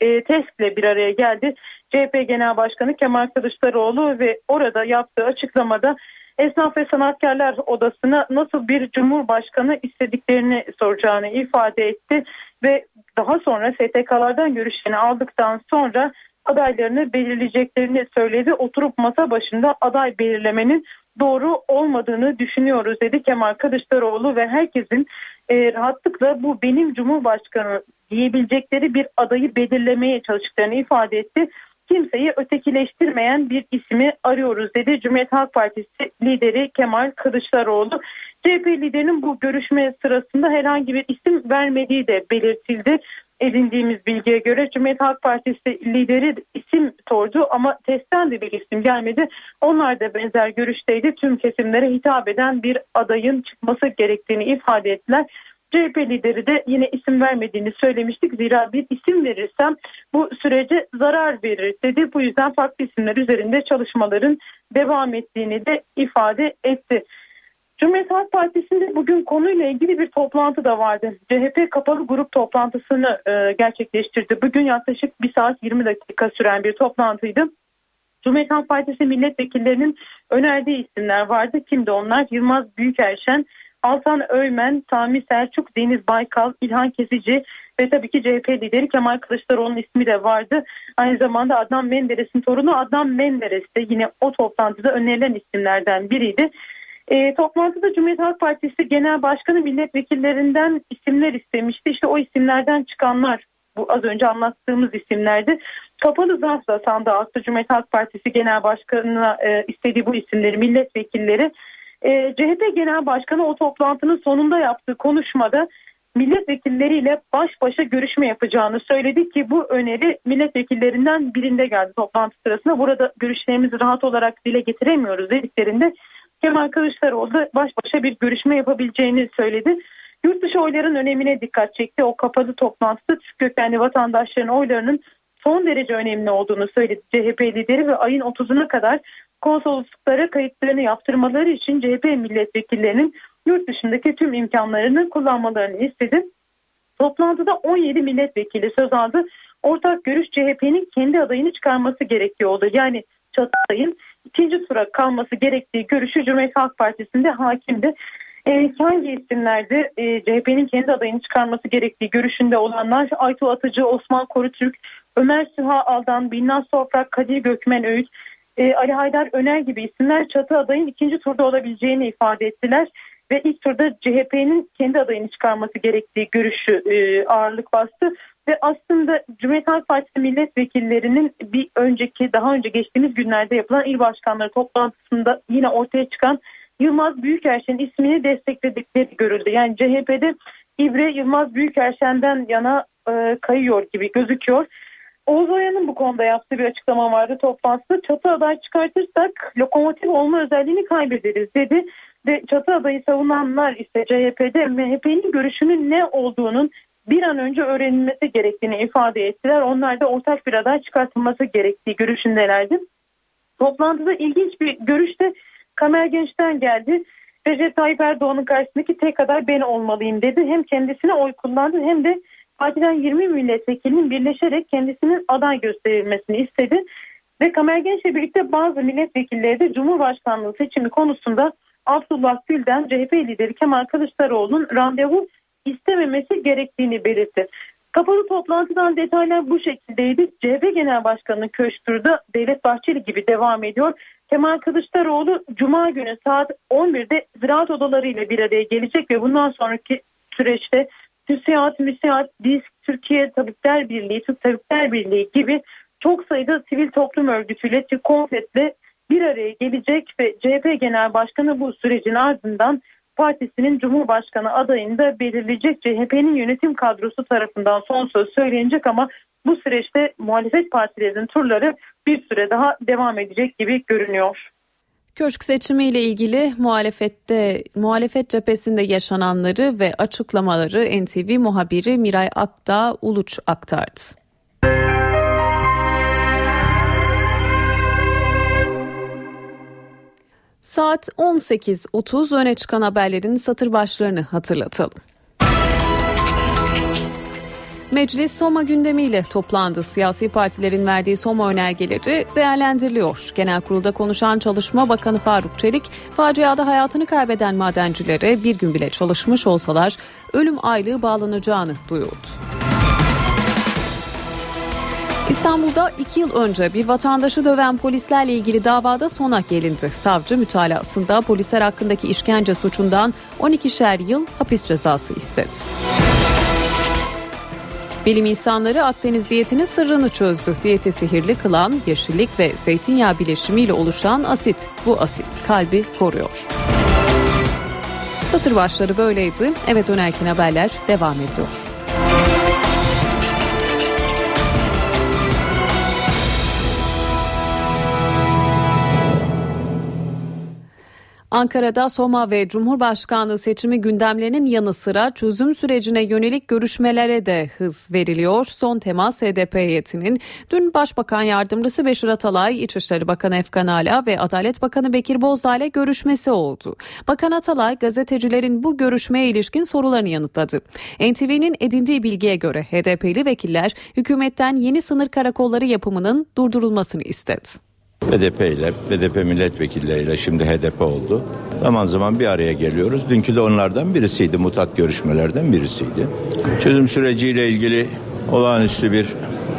[0.00, 1.54] E, TESK'le bir araya geldi.
[1.90, 5.96] CHP Genel Başkanı Kemal Kılıçdaroğlu ve orada yaptığı açıklamada
[6.38, 12.24] Esnaf ve Sanatkarlar Odası'na nasıl bir cumhurbaşkanı istediklerini soracağını ifade etti
[12.62, 12.84] ve
[13.18, 16.12] daha sonra STK'lardan görüşlerini aldıktan sonra
[16.46, 18.54] adaylarını belirleyeceklerini söyledi.
[18.54, 20.84] Oturup masa başında aday belirlemenin
[21.20, 25.06] doğru olmadığını düşünüyoruz dedi Kemal Kılıçdaroğlu ve herkesin
[25.48, 31.48] e, rahatlıkla bu benim cumhurbaşkanı diyebilecekleri bir adayı belirlemeye çalıştıklarını ifade etti
[31.88, 38.00] kimseyi ötekileştirmeyen bir ismi arıyoruz dedi Cumhuriyet Halk Partisi lideri Kemal Kılıçdaroğlu.
[38.46, 42.98] CHP liderinin bu görüşme sırasında herhangi bir isim vermediği de belirtildi.
[43.40, 49.28] Edindiğimiz bilgiye göre Cumhuriyet Halk Partisi lideri isim sordu ama testten de bir isim gelmedi.
[49.60, 51.14] Onlar da benzer görüşteydi.
[51.14, 55.26] Tüm kesimlere hitap eden bir adayın çıkması gerektiğini ifade ettiler.
[55.70, 58.34] CHP lideri de yine isim vermediğini söylemiştik.
[58.34, 59.76] Zira bir isim verirsem
[60.14, 62.12] bu sürece zarar verir dedi.
[62.14, 64.38] Bu yüzden farklı isimler üzerinde çalışmaların
[64.74, 67.04] devam ettiğini de ifade etti.
[67.78, 71.18] Cumhuriyet Halk Partisi'nde bugün konuyla ilgili bir toplantı da vardı.
[71.30, 74.38] CHP kapalı grup toplantısını e, gerçekleştirdi.
[74.42, 77.44] Bugün yaklaşık 1 saat 20 dakika süren bir toplantıydı.
[78.24, 79.96] Cumhuriyet Halk Partisi milletvekillerinin
[80.30, 81.64] önerdiği isimler vardı.
[81.70, 82.26] Kimdi onlar?
[82.30, 83.46] Yılmaz Büyükerşen,
[83.82, 87.42] Altan Öymen, Sami Selçuk, Deniz Baykal, İlhan Kesici
[87.80, 90.64] ve tabii ki CHP lideri Kemal Kılıçdaroğlu'nun ismi de vardı.
[90.96, 96.50] Aynı zamanda Adnan Menderes'in torunu Adnan Menderes de yine o toplantıda önerilen isimlerden biriydi.
[97.08, 101.90] E, toplantıda Cumhuriyet Halk Partisi Genel Başkanı milletvekillerinden isimler istemişti.
[101.90, 103.44] İşte o isimlerden çıkanlar
[103.76, 105.58] bu az önce anlattığımız isimlerdi.
[106.02, 111.50] Kapalı zarfla sandığa attı Cumhuriyet Halk Partisi Genel Başkanı'na e, istediği bu isimleri milletvekilleri.
[112.02, 115.68] E, CHP Genel Başkanı o toplantının sonunda yaptığı konuşmada
[116.16, 122.78] milletvekilleriyle baş başa görüşme yapacağını söyledi ki bu öneri milletvekillerinden birinde geldi toplantı sırasında.
[122.78, 125.92] Burada görüşlerimizi rahat olarak dile getiremiyoruz dediklerinde
[126.42, 129.76] Kemal Kılıçdaroğlu da baş başa bir görüşme yapabileceğini söyledi.
[130.24, 132.04] Yurt dışı oyların önemine dikkat çekti.
[132.04, 135.00] O kapalı toplantıda Türk kökenli vatandaşların oylarının
[135.44, 139.00] son derece önemli olduğunu söyledi CHP lideri ve ayın 30'una kadar
[139.40, 143.14] konsolosluklara kayıtlarını yaptırmaları için CHP milletvekillerinin
[143.46, 146.24] yurt dışındaki tüm imkanlarını kullanmalarını istedi.
[146.98, 149.24] Toplantıda 17 milletvekili söz aldı.
[149.62, 152.62] Ortak görüş CHP'nin kendi adayını çıkarması gerekiyor.
[152.72, 157.94] Yani Çatay'ın ikinci tura kalması gerektiği görüşü Cumhuriyet Halk Partisi'nde hakimdi.
[158.46, 164.74] E, hangi isimlerde e, CHP'nin kendi adayını çıkarması gerektiği görüşünde olanlar Aytu Atıcı, Osman Korutürk,
[165.16, 168.08] Ömer Süha Aldan, Binnaz Sofrak, Kadir Gökmen Öğüt,
[168.56, 172.88] e, Ali Haydar Öner gibi isimler çatı adayın ikinci turda olabileceğini ifade ettiler.
[173.32, 178.14] Ve ilk turda CHP'nin kendi adayını çıkarması gerektiği görüşü e, ağırlık bastı.
[178.48, 184.50] Ve aslında Cumhuriyet Halk Partisi milletvekillerinin bir önceki daha önce geçtiğimiz günlerde yapılan il başkanları
[184.50, 186.38] toplantısında yine ortaya çıkan
[186.80, 189.50] Yılmaz Büyükerşen'in ismini destekledikleri görüldü.
[189.50, 190.34] Yani CHP'de
[190.78, 194.66] İbre Yılmaz Büyükerşen'den yana e, kayıyor gibi gözüküyor.
[195.26, 198.00] Oğuz Oya'nın bu konuda yaptığı bir açıklama vardı toplantıda.
[198.00, 201.84] Çatı aday çıkartırsak lokomotif olma özelliğini kaybederiz dedi.
[202.26, 206.70] Ve çatı adayı savunanlar ise CHP'de MHP'nin görüşünün ne olduğunun
[207.08, 209.60] bir an önce öğrenilmesi gerektiğini ifade ettiler.
[209.60, 212.80] Onlar da ortak bir aday çıkartılması gerektiği görüşündelerdi.
[213.58, 215.34] Toplantıda ilginç bir görüş de
[215.74, 217.04] Kamer Genç'ten geldi.
[217.46, 220.44] Recep Tayyip Erdoğan'ın karşısındaki tek aday ben olmalıyım dedi.
[220.46, 222.20] Hem kendisine oy kullandı hem de
[222.58, 226.84] partiden 20 milletvekilinin birleşerek kendisinin aday gösterilmesini istedi.
[227.40, 231.52] Ve Kamer Genç'le birlikte bazı milletvekilleri de Cumhurbaşkanlığı seçimi konusunda
[231.86, 235.28] Abdullah Gül'den CHP lideri Kemal Kılıçdaroğlu'nun randevu
[235.66, 237.46] istememesi gerektiğini belirtti.
[237.92, 240.26] Kapalı toplantıdan detaylar bu şekildeydi.
[240.26, 243.92] CHP Genel Başkanı Köşkür'de Devlet Bahçeli gibi devam ediyor.
[244.30, 250.02] Kemal Kılıçdaroğlu Cuma günü saat 11'de ziraat odaları ile bir araya gelecek ve bundan sonraki
[250.36, 250.88] süreçte
[251.28, 255.62] TÜSİAD, MÜSİAD, DİSK, Türkiye Tabipler Birliği, Türk Tabipler Birliği gibi
[256.00, 258.74] çok sayıda sivil toplum örgütüyle, TÜKONFET'le
[259.10, 262.82] bir araya gelecek ve CHP Genel Başkanı bu sürecin ardından
[263.16, 265.82] partisinin Cumhurbaşkanı adayını da belirleyecek.
[265.82, 269.08] CHP'nin yönetim kadrosu tarafından son söz söylenecek ama
[269.46, 274.50] bu süreçte muhalefet partilerinin turları bir süre daha devam edecek gibi görünüyor.
[275.14, 284.25] Köşk seçimiyle ilgili muhalefette muhalefet cephesinde yaşananları ve açıklamaları NTV muhabiri Miray Akdağ Uluç aktardı.
[290.76, 294.98] Saat 18.30 öne çıkan haberlerin satır başlarını hatırlatalım.
[297.90, 299.82] Meclis Soma gündemiyle toplandı.
[299.82, 303.30] Siyasi partilerin verdiği Soma önergeleri değerlendiriliyor.
[303.34, 305.82] Genel kurulda konuşan Çalışma Bakanı Faruk Çelik,
[306.16, 309.96] faciada hayatını kaybeden madencilere bir gün bile çalışmış olsalar
[310.32, 312.26] ölüm aylığı bağlanacağını duyurdu.
[315.30, 319.90] İstanbul'da iki yıl önce bir vatandaşı döven polislerle ilgili davada sona gelindi.
[320.02, 325.48] Savcı mütalasında polisler hakkındaki işkence suçundan 12'şer yıl hapis cezası istedi.
[328.06, 330.56] Bilim insanları Akdeniz diyetinin sırrını çözdü.
[330.62, 334.68] Diyeti sihirli kılan yeşillik ve zeytinyağı bileşimiyle oluşan asit.
[334.86, 336.46] Bu asit kalbi koruyor.
[338.32, 339.52] Satır başları böyleydi.
[339.68, 341.65] Evet önerken haberler devam ediyor.
[351.30, 358.44] Ankara'da Soma ve Cumhurbaşkanlığı seçimi gündemlerinin yanı sıra çözüm sürecine yönelik görüşmelere de hız veriliyor.
[358.44, 360.20] Son temas HDP heyetinin
[360.50, 365.68] dün Başbakan Yardımcısı Beşir Atalay, İçişleri Bakanı Efkan Ala ve Adalet Bakanı Bekir Bozdağ ile
[365.68, 366.76] görüşmesi oldu.
[367.08, 370.60] Bakan Atalay gazetecilerin bu görüşmeye ilişkin sorularını yanıtladı.
[371.00, 377.65] NTV'nin edindiği bilgiye göre HDP'li vekiller hükümetten yeni sınır karakolları yapımının durdurulmasını istedi.
[378.12, 381.22] BDP ile, BDP milletvekilleriyle şimdi HDP oldu.
[381.62, 383.02] Zaman zaman bir araya geliyoruz.
[383.10, 386.06] Dünkü de onlardan birisiydi, mutat görüşmelerden birisiydi.
[386.62, 387.86] Çözüm süreciyle ilgili
[388.32, 389.06] olağanüstü bir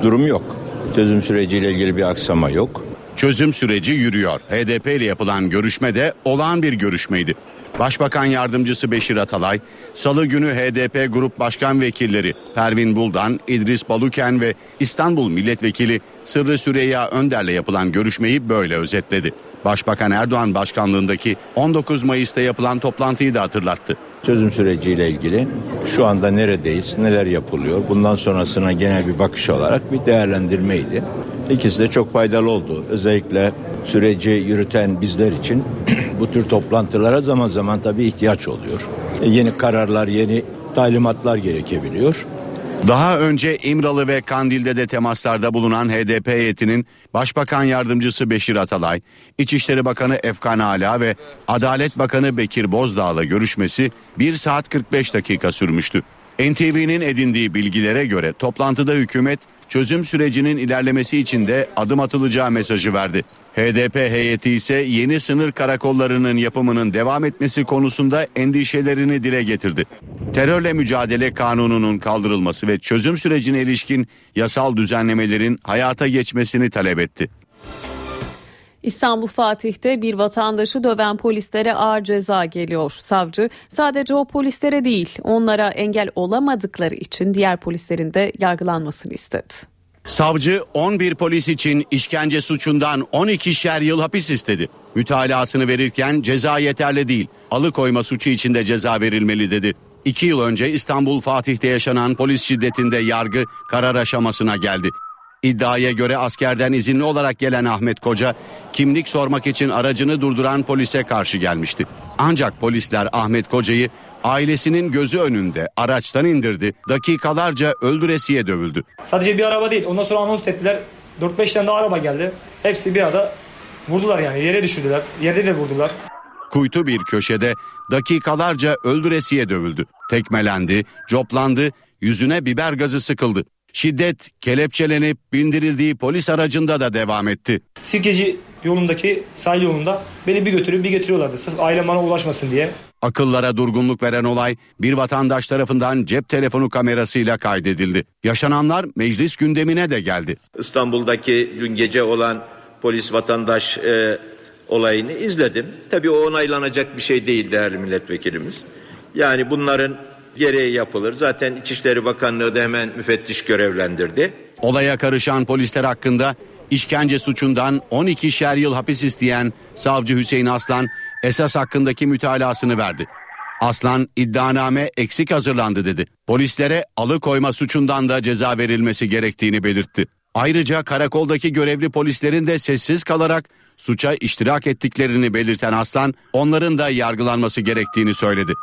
[0.04, 0.56] durum yok.
[0.96, 2.84] Çözüm süreciyle ilgili bir aksama yok.
[3.16, 4.40] Çözüm süreci yürüyor.
[4.40, 7.36] HDP ile yapılan görüşme de olağan bir görüşmeydi.
[7.80, 9.60] Başbakan Yardımcısı Beşir Atalay,
[9.94, 17.10] Salı günü HDP Grup Başkan Vekilleri Pervin Buldan, İdris Baluken ve İstanbul Milletvekili Sırrı Süreyya
[17.10, 19.34] Önder'le yapılan görüşmeyi böyle özetledi.
[19.66, 23.98] Başbakan Erdoğan başkanlığındaki 19 Mayıs'ta yapılan toplantıyı da hatırlattı.
[24.26, 25.48] Çözüm süreciyle ilgili
[25.96, 31.04] şu anda neredeyiz, neler yapılıyor, bundan sonrasına genel bir bakış olarak bir değerlendirmeydi.
[31.50, 32.86] İkisi de çok faydalı oldu.
[32.90, 33.52] Özellikle
[33.86, 35.64] süreci yürüten bizler için
[36.20, 38.88] bu tür toplantılara zaman zaman tabii ihtiyaç oluyor.
[39.22, 40.44] E, yeni kararlar, yeni
[40.76, 42.26] talimatlar gerekebiliyor.
[42.88, 49.02] Daha önce İmralı ve Kandil'de de temaslarda bulunan HDP heyetinin Başbakan Yardımcısı Beşir Atalay,
[49.38, 51.16] İçişleri Bakanı Efkan Ala ve
[51.48, 56.02] Adalet Bakanı Bekir Bozdağ'la görüşmesi 1 saat 45 dakika sürmüştü.
[56.40, 59.40] NTV'nin edindiği bilgilere göre toplantıda hükümet
[59.70, 63.24] çözüm sürecinin ilerlemesi için de adım atılacağı mesajı verdi.
[63.56, 69.86] HDP heyeti ise yeni sınır karakollarının yapımının devam etmesi konusunda endişelerini dile getirdi.
[70.34, 77.30] Terörle mücadele kanununun kaldırılması ve çözüm sürecine ilişkin yasal düzenlemelerin hayata geçmesini talep etti.
[78.88, 82.92] İstanbul Fatih'te bir vatandaşı döven polislere ağır ceza geliyor.
[82.92, 89.54] Savcı sadece o polislere değil onlara engel olamadıkları için diğer polislerin de yargılanmasını istedi.
[90.06, 94.70] Savcı 11 polis için işkence suçundan 12'şer yıl hapis istedi.
[94.96, 97.28] Mütalasını verirken ceza yeterli değil.
[97.52, 99.74] Alıkoyma suçu için de ceza verilmeli dedi.
[100.06, 104.90] İki yıl önce İstanbul Fatih'te yaşanan polis şiddetinde yargı karar aşamasına geldi.
[105.48, 108.36] İddiaya göre askerden izinli olarak gelen Ahmet Koca
[108.74, 111.86] kimlik sormak için aracını durduran polise karşı gelmişti.
[112.18, 113.90] Ancak polisler Ahmet Koca'yı
[114.24, 116.74] ailesinin gözü önünde araçtan indirdi.
[116.90, 118.84] Dakikalarca öldüresiye dövüldü.
[119.06, 119.86] Sadece bir araba değil.
[119.86, 120.80] Ondan sonra anons ettiler.
[121.22, 122.32] 4-5 tane daha araba geldi.
[122.64, 123.34] Hepsi bir arada
[123.90, 124.44] vurdular yani.
[124.44, 125.02] Yere düşürdüler.
[125.22, 125.92] Yerde de vurdular.
[126.52, 127.54] Kuytu bir köşede
[127.92, 129.86] dakikalarca öldüresiye dövüldü.
[130.10, 131.70] Tekmelendi, coplandı,
[132.02, 133.44] yüzüne biber gazı sıkıldı.
[133.74, 137.62] Şiddet kelepçelenip bindirildiği polis aracında da devam etti.
[137.84, 141.38] Sirkeci yolundaki sahil yolunda beni bir götürüp bir getiriyorlardı.
[141.38, 142.70] Sırf ailem bana ulaşmasın diye.
[143.02, 148.04] Akıllara durgunluk veren olay bir vatandaş tarafından cep telefonu kamerasıyla kaydedildi.
[148.24, 150.38] Yaşananlar meclis gündemine de geldi.
[150.60, 152.44] İstanbul'daki dün gece olan
[152.82, 154.18] polis vatandaş e,
[154.68, 155.66] olayını izledim.
[155.90, 158.62] Tabii o onaylanacak bir şey değil değerli milletvekilimiz.
[159.16, 159.98] Yani bunların
[160.38, 161.14] gereği yapılır.
[161.14, 164.34] Zaten İçişleri Bakanlığı da hemen müfettiş görevlendirdi.
[164.62, 166.36] Olaya karışan polisler hakkında
[166.72, 170.88] işkence suçundan 12'şer yıl hapis isteyen savcı Hüseyin Aslan
[171.24, 173.08] esas hakkındaki mütalasını verdi.
[173.62, 176.06] Aslan iddianame eksik hazırlandı dedi.
[176.28, 180.06] Polislere alıkoyma suçundan da ceza verilmesi gerektiğini belirtti.
[180.34, 187.62] Ayrıca karakoldaki görevli polislerin de sessiz kalarak suça iştirak ettiklerini belirten Aslan onların da yargılanması
[187.62, 188.54] gerektiğini söyledi.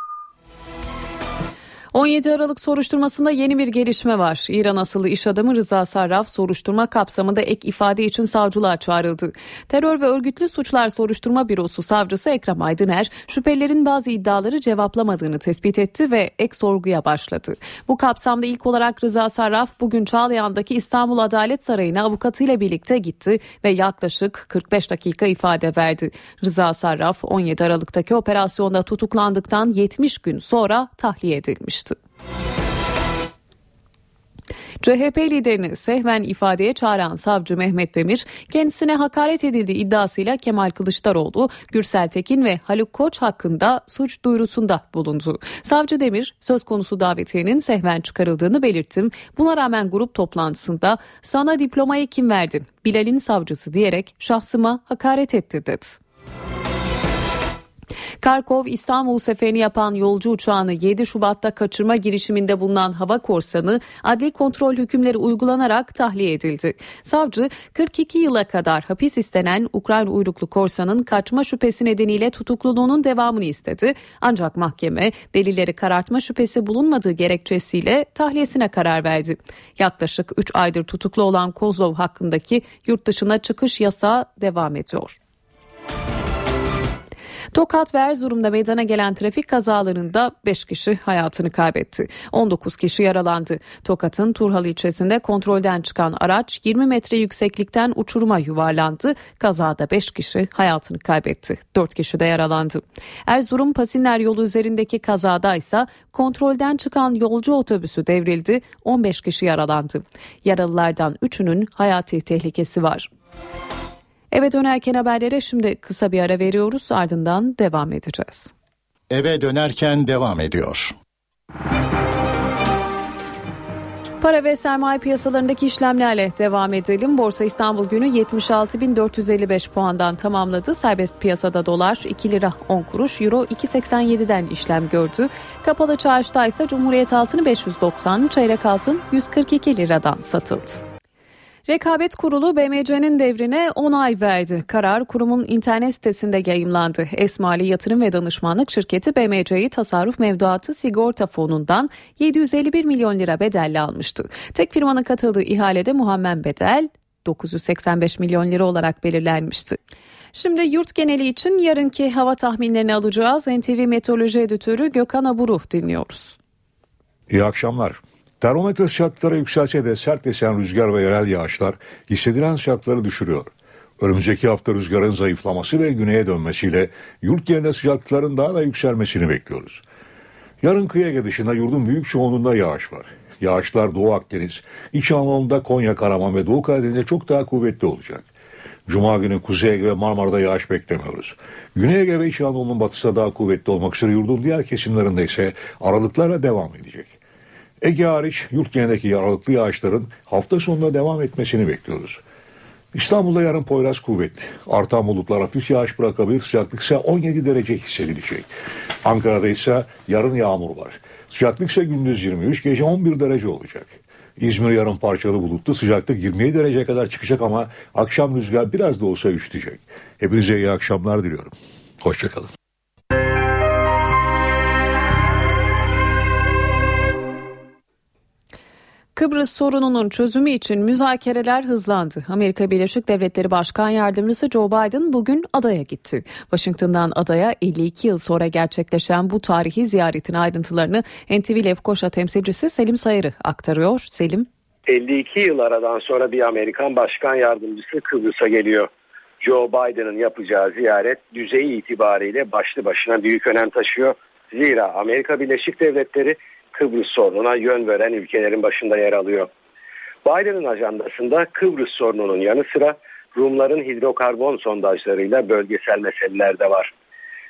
[1.95, 4.45] 17 Aralık soruşturmasında yeni bir gelişme var.
[4.49, 9.31] İran asıllı iş adamı Rıza Sarraf soruşturma kapsamında ek ifade için savcılığa çağrıldı.
[9.69, 16.11] Terör ve örgütlü suçlar soruşturma bürosu savcısı Ekrem Aydıner şüphelilerin bazı iddiaları cevaplamadığını tespit etti
[16.11, 17.55] ve ek sorguya başladı.
[17.87, 23.69] Bu kapsamda ilk olarak Rıza Sarraf bugün Çağlayan'daki İstanbul Adalet Sarayı'na avukatıyla birlikte gitti ve
[23.69, 26.11] yaklaşık 45 dakika ifade verdi.
[26.45, 31.84] Rıza Sarraf 17 Aralık'taki operasyonda tutuklandıktan 70 gün sonra tahliye edilmişti.
[34.85, 42.09] CHP liderini sehven ifadeye çağıran savcı Mehmet Demir, kendisine hakaret edildiği iddiasıyla Kemal Kılıçdaroğlu, Gürsel
[42.09, 45.39] Tekin ve Haluk Koç hakkında suç duyurusunda bulundu.
[45.63, 49.11] Savcı Demir, söz konusu davetiyenin sehven çıkarıldığını belirttim.
[49.37, 52.61] Buna rağmen grup toplantısında sana diplomayı kim verdi?
[52.85, 55.85] Bilal'in savcısı diyerek şahsıma hakaret etti dedi.
[58.21, 64.75] Karkov İstanbul seferini yapan yolcu uçağını 7 Şubat'ta kaçırma girişiminde bulunan hava korsanı adli kontrol
[64.75, 66.73] hükümleri uygulanarak tahliye edildi.
[67.03, 73.93] Savcı 42 yıla kadar hapis istenen Ukrayna uyruklu korsanın kaçma şüphesi nedeniyle tutukluluğunun devamını istedi.
[74.21, 79.37] Ancak mahkeme delilleri karartma şüphesi bulunmadığı gerekçesiyle tahliyesine karar verdi.
[79.79, 85.19] Yaklaşık 3 aydır tutuklu olan Kozlov hakkındaki yurt dışına çıkış yasağı devam ediyor.
[87.53, 92.07] Tokat ve Erzurum'da meydana gelen trafik kazalarında 5 kişi hayatını kaybetti.
[92.31, 93.59] 19 kişi yaralandı.
[93.83, 99.13] Tokat'ın Turhal ilçesinde kontrolden çıkan araç 20 metre yükseklikten uçuruma yuvarlandı.
[99.39, 101.57] Kazada 5 kişi hayatını kaybetti.
[101.75, 102.81] 4 kişi de yaralandı.
[103.27, 108.61] Erzurum Pasinler yolu üzerindeki kazada ise kontrolden çıkan yolcu otobüsü devrildi.
[108.83, 110.03] 15 kişi yaralandı.
[110.45, 113.09] Yaralılardan 3'ünün hayati tehlikesi var.
[114.35, 118.53] Eve dönerken haberlere şimdi kısa bir ara veriyoruz ardından devam edeceğiz.
[119.09, 120.95] Eve dönerken devam ediyor.
[124.21, 127.17] Para ve sermaye piyasalarındaki işlemlerle devam edelim.
[127.17, 130.75] Borsa İstanbul günü 76.455 puandan tamamladı.
[130.75, 135.29] Serbest piyasada dolar 2 lira 10 kuruş, euro 2.87'den işlem gördü.
[135.65, 140.94] Kapalı çarşıda ise Cumhuriyet altını 590, çeyrek altın 142 liradan satıldı.
[141.69, 144.63] Rekabet Kurulu BMC'nin devrine onay verdi.
[144.67, 147.07] Karar kurumun internet sitesinde yayımlandı.
[147.11, 151.89] Esmali Yatırım ve Danışmanlık Şirketi BMC'yi tasarruf mevduatı sigorta fonundan
[152.19, 154.27] 751 milyon lira bedelle almıştı.
[154.53, 156.89] Tek firmanın katıldığı ihalede Muhammed Bedel
[157.25, 159.77] 985 milyon lira olarak belirlenmişti.
[160.33, 163.47] Şimdi yurt geneli için yarınki hava tahminlerini alacağız.
[163.47, 166.37] NTV Meteoroloji Editörü Gökhan Aburu dinliyoruz.
[167.29, 168.01] İyi akşamlar.
[168.41, 171.75] Termometre sıcaklıkları yükselse de sert esen rüzgar ve yerel yağışlar
[172.09, 173.45] hissedilen sıcaklıkları düşürüyor.
[174.01, 176.89] Önümüzdeki hafta rüzgarın zayıflaması ve güneye dönmesiyle
[177.21, 179.81] yurt genelinde sıcaklıkların daha da yükselmesini bekliyoruz.
[180.63, 183.05] Yarın kıyı Ege dışında yurdun büyük çoğunluğunda yağış var.
[183.41, 184.61] Yağışlar Doğu Akdeniz,
[184.93, 188.23] İç Anadolu'da Konya, Karaman ve Doğu Karadeniz'de çok daha kuvvetli olacak.
[188.87, 191.35] Cuma günü Kuzey Ege ve Marmara'da yağış beklemiyoruz.
[191.75, 196.43] Güney Ege ve İç Anadolu'nun batısında daha kuvvetli olmak üzere yurdun diğer kesimlerinde ise aralıklarla
[196.43, 197.24] devam edecek.
[197.81, 202.19] Ege hariç yurt genelindeki aralıklı yağışların hafta sonuna devam etmesini bekliyoruz.
[202.93, 204.41] İstanbul'da yarın Poyraz kuvvetli.
[204.67, 206.41] Artan bulutlar hafif yağış bırakabilir.
[206.41, 208.45] Sıcaklık ise 17 derece hissedilecek.
[209.05, 210.99] Ankara'da ise yarın yağmur var.
[211.29, 213.85] Sıcaklık ise gündüz 23, gece 11 derece olacak.
[214.37, 215.75] İzmir yarın parçalı bulutlu.
[215.75, 219.79] Sıcaklık 27 dereceye kadar çıkacak ama akşam rüzgar biraz da olsa üşütecek.
[220.17, 221.51] Hepinize iyi akşamlar diliyorum.
[221.99, 222.64] Hoşçakalın.
[229.15, 232.23] Kıbrıs sorununun çözümü için müzakereler hızlandı.
[232.29, 236.23] Amerika Birleşik Devletleri Başkan Yardımcısı Joe Biden bugün adaya gitti.
[236.41, 243.31] Washington'dan adaya 52 yıl sonra gerçekleşen bu tarihi ziyaretin ayrıntılarını NTV Lefkoşa temsilcisi Selim Sayırı
[243.43, 243.99] aktarıyor.
[243.99, 244.45] Selim
[244.87, 248.87] 52 yıl aradan sonra bir Amerikan başkan yardımcısı Kıbrıs'a geliyor.
[249.39, 254.15] Joe Biden'ın yapacağı ziyaret düzeyi itibariyle başlı başına büyük önem taşıyor.
[254.53, 256.35] Zira Amerika Birleşik Devletleri
[256.79, 259.47] Kıbrıs sorununa yön veren ülkelerin başında yer alıyor.
[260.25, 262.97] Biden'ın ajandasında Kıbrıs sorununun yanı sıra
[263.37, 266.91] Rumların hidrokarbon sondajlarıyla bölgesel meseleler de var.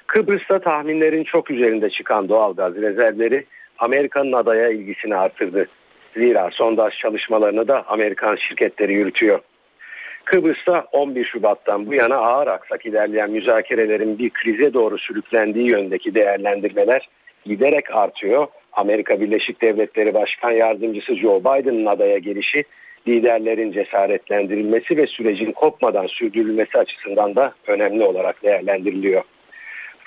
[0.08, 3.46] Kıbrıs'ta tahminlerin çok üzerinde çıkan doğal gaz rezervleri
[3.80, 5.68] Amerika'nın adaya ilgisini artırdı.
[6.14, 9.40] Zira sondaj çalışmalarını da Amerikan şirketleri yürütüyor.
[10.26, 17.10] Kıbrıs'ta 11 Şubat'tan bu yana ağır aksak ilerleyen müzakerelerin bir krize doğru sürüklendiği yöndeki değerlendirmeler
[17.46, 18.48] giderek artıyor.
[18.76, 22.64] Amerika Birleşik Devletleri Başkan Yardımcısı Joe Biden'ın adaya gelişi
[23.08, 29.24] liderlerin cesaretlendirilmesi ve sürecin kopmadan sürdürülmesi açısından da önemli olarak değerlendiriliyor.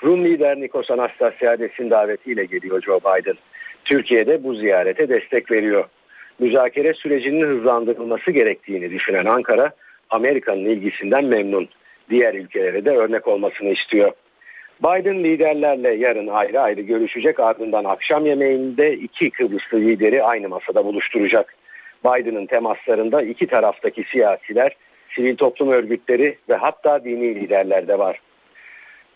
[0.03, 3.35] Rum lider Nikos Anastasiades'in davetiyle geliyor Joe Biden.
[3.85, 5.85] Türkiye'de bu ziyarete destek veriyor.
[6.39, 9.71] Müzakere sürecinin hızlandırılması gerektiğini düşünen Ankara,
[10.09, 11.69] Amerika'nın ilgisinden memnun.
[12.09, 14.11] Diğer ülkelere de örnek olmasını istiyor.
[14.83, 21.55] Biden liderlerle yarın ayrı ayrı görüşecek ardından akşam yemeğinde iki Kıbrıslı lideri aynı masada buluşturacak.
[22.05, 24.75] Biden'ın temaslarında iki taraftaki siyasiler,
[25.15, 28.19] sivil toplum örgütleri ve hatta dini liderler de var.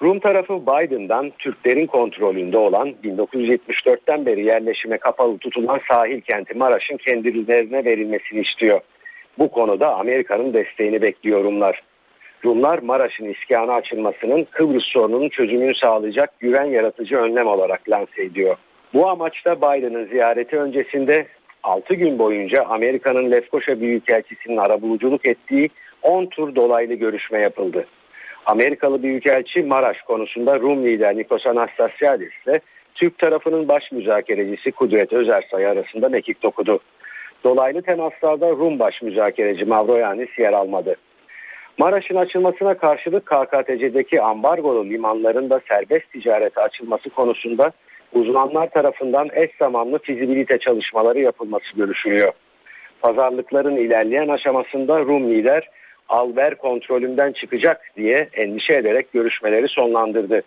[0.01, 7.86] Rum tarafı Biden'dan Türklerin kontrolünde olan 1974'ten beri yerleşime kapalı tutulan sahil kenti Maraş'ın kendilerine
[7.86, 8.82] verilmesini istiyor.
[9.39, 11.82] Bu konuda Amerika'nın desteğini bekliyor Rumlar.
[12.46, 18.56] Rumlar Maraş'ın iskana açılmasının Kıbrıs sorununun çözümünü sağlayacak güven yaratıcı önlem olarak lanse ediyor.
[18.94, 21.28] Bu amaçta Biden'ın ziyareti öncesinde
[21.64, 25.70] 6 gün boyunca Amerika'nın Lefkoşa Büyükelçisi'nin arabuluculuk ettiği
[26.02, 27.86] 10 tur dolaylı görüşme yapıldı.
[28.46, 32.60] Amerikalı Büyükelçi Maraş konusunda Rum lider Nikos Anastasiadis ile
[32.96, 36.80] Türk tarafının baş müzakerecisi Kudret Özersay arasında mekik dokudu.
[37.44, 40.96] Dolaylı temaslarda Rum baş müzakereci Mavroyanis yer almadı.
[41.78, 47.71] Maraş'ın açılmasına karşılık KKTC'deki ambargolu limanların da serbest ticarete açılması konusunda
[48.13, 52.34] uzmanlar tarafından eş zamanlı fizibilite çalışmaları yapılması görüşülüyor.
[53.01, 55.69] Pazarlıkların ilerleyen aşamasında Rum lider
[56.09, 60.41] Alber kontrolünden çıkacak diye endişe ederek görüşmeleri sonlandırdı.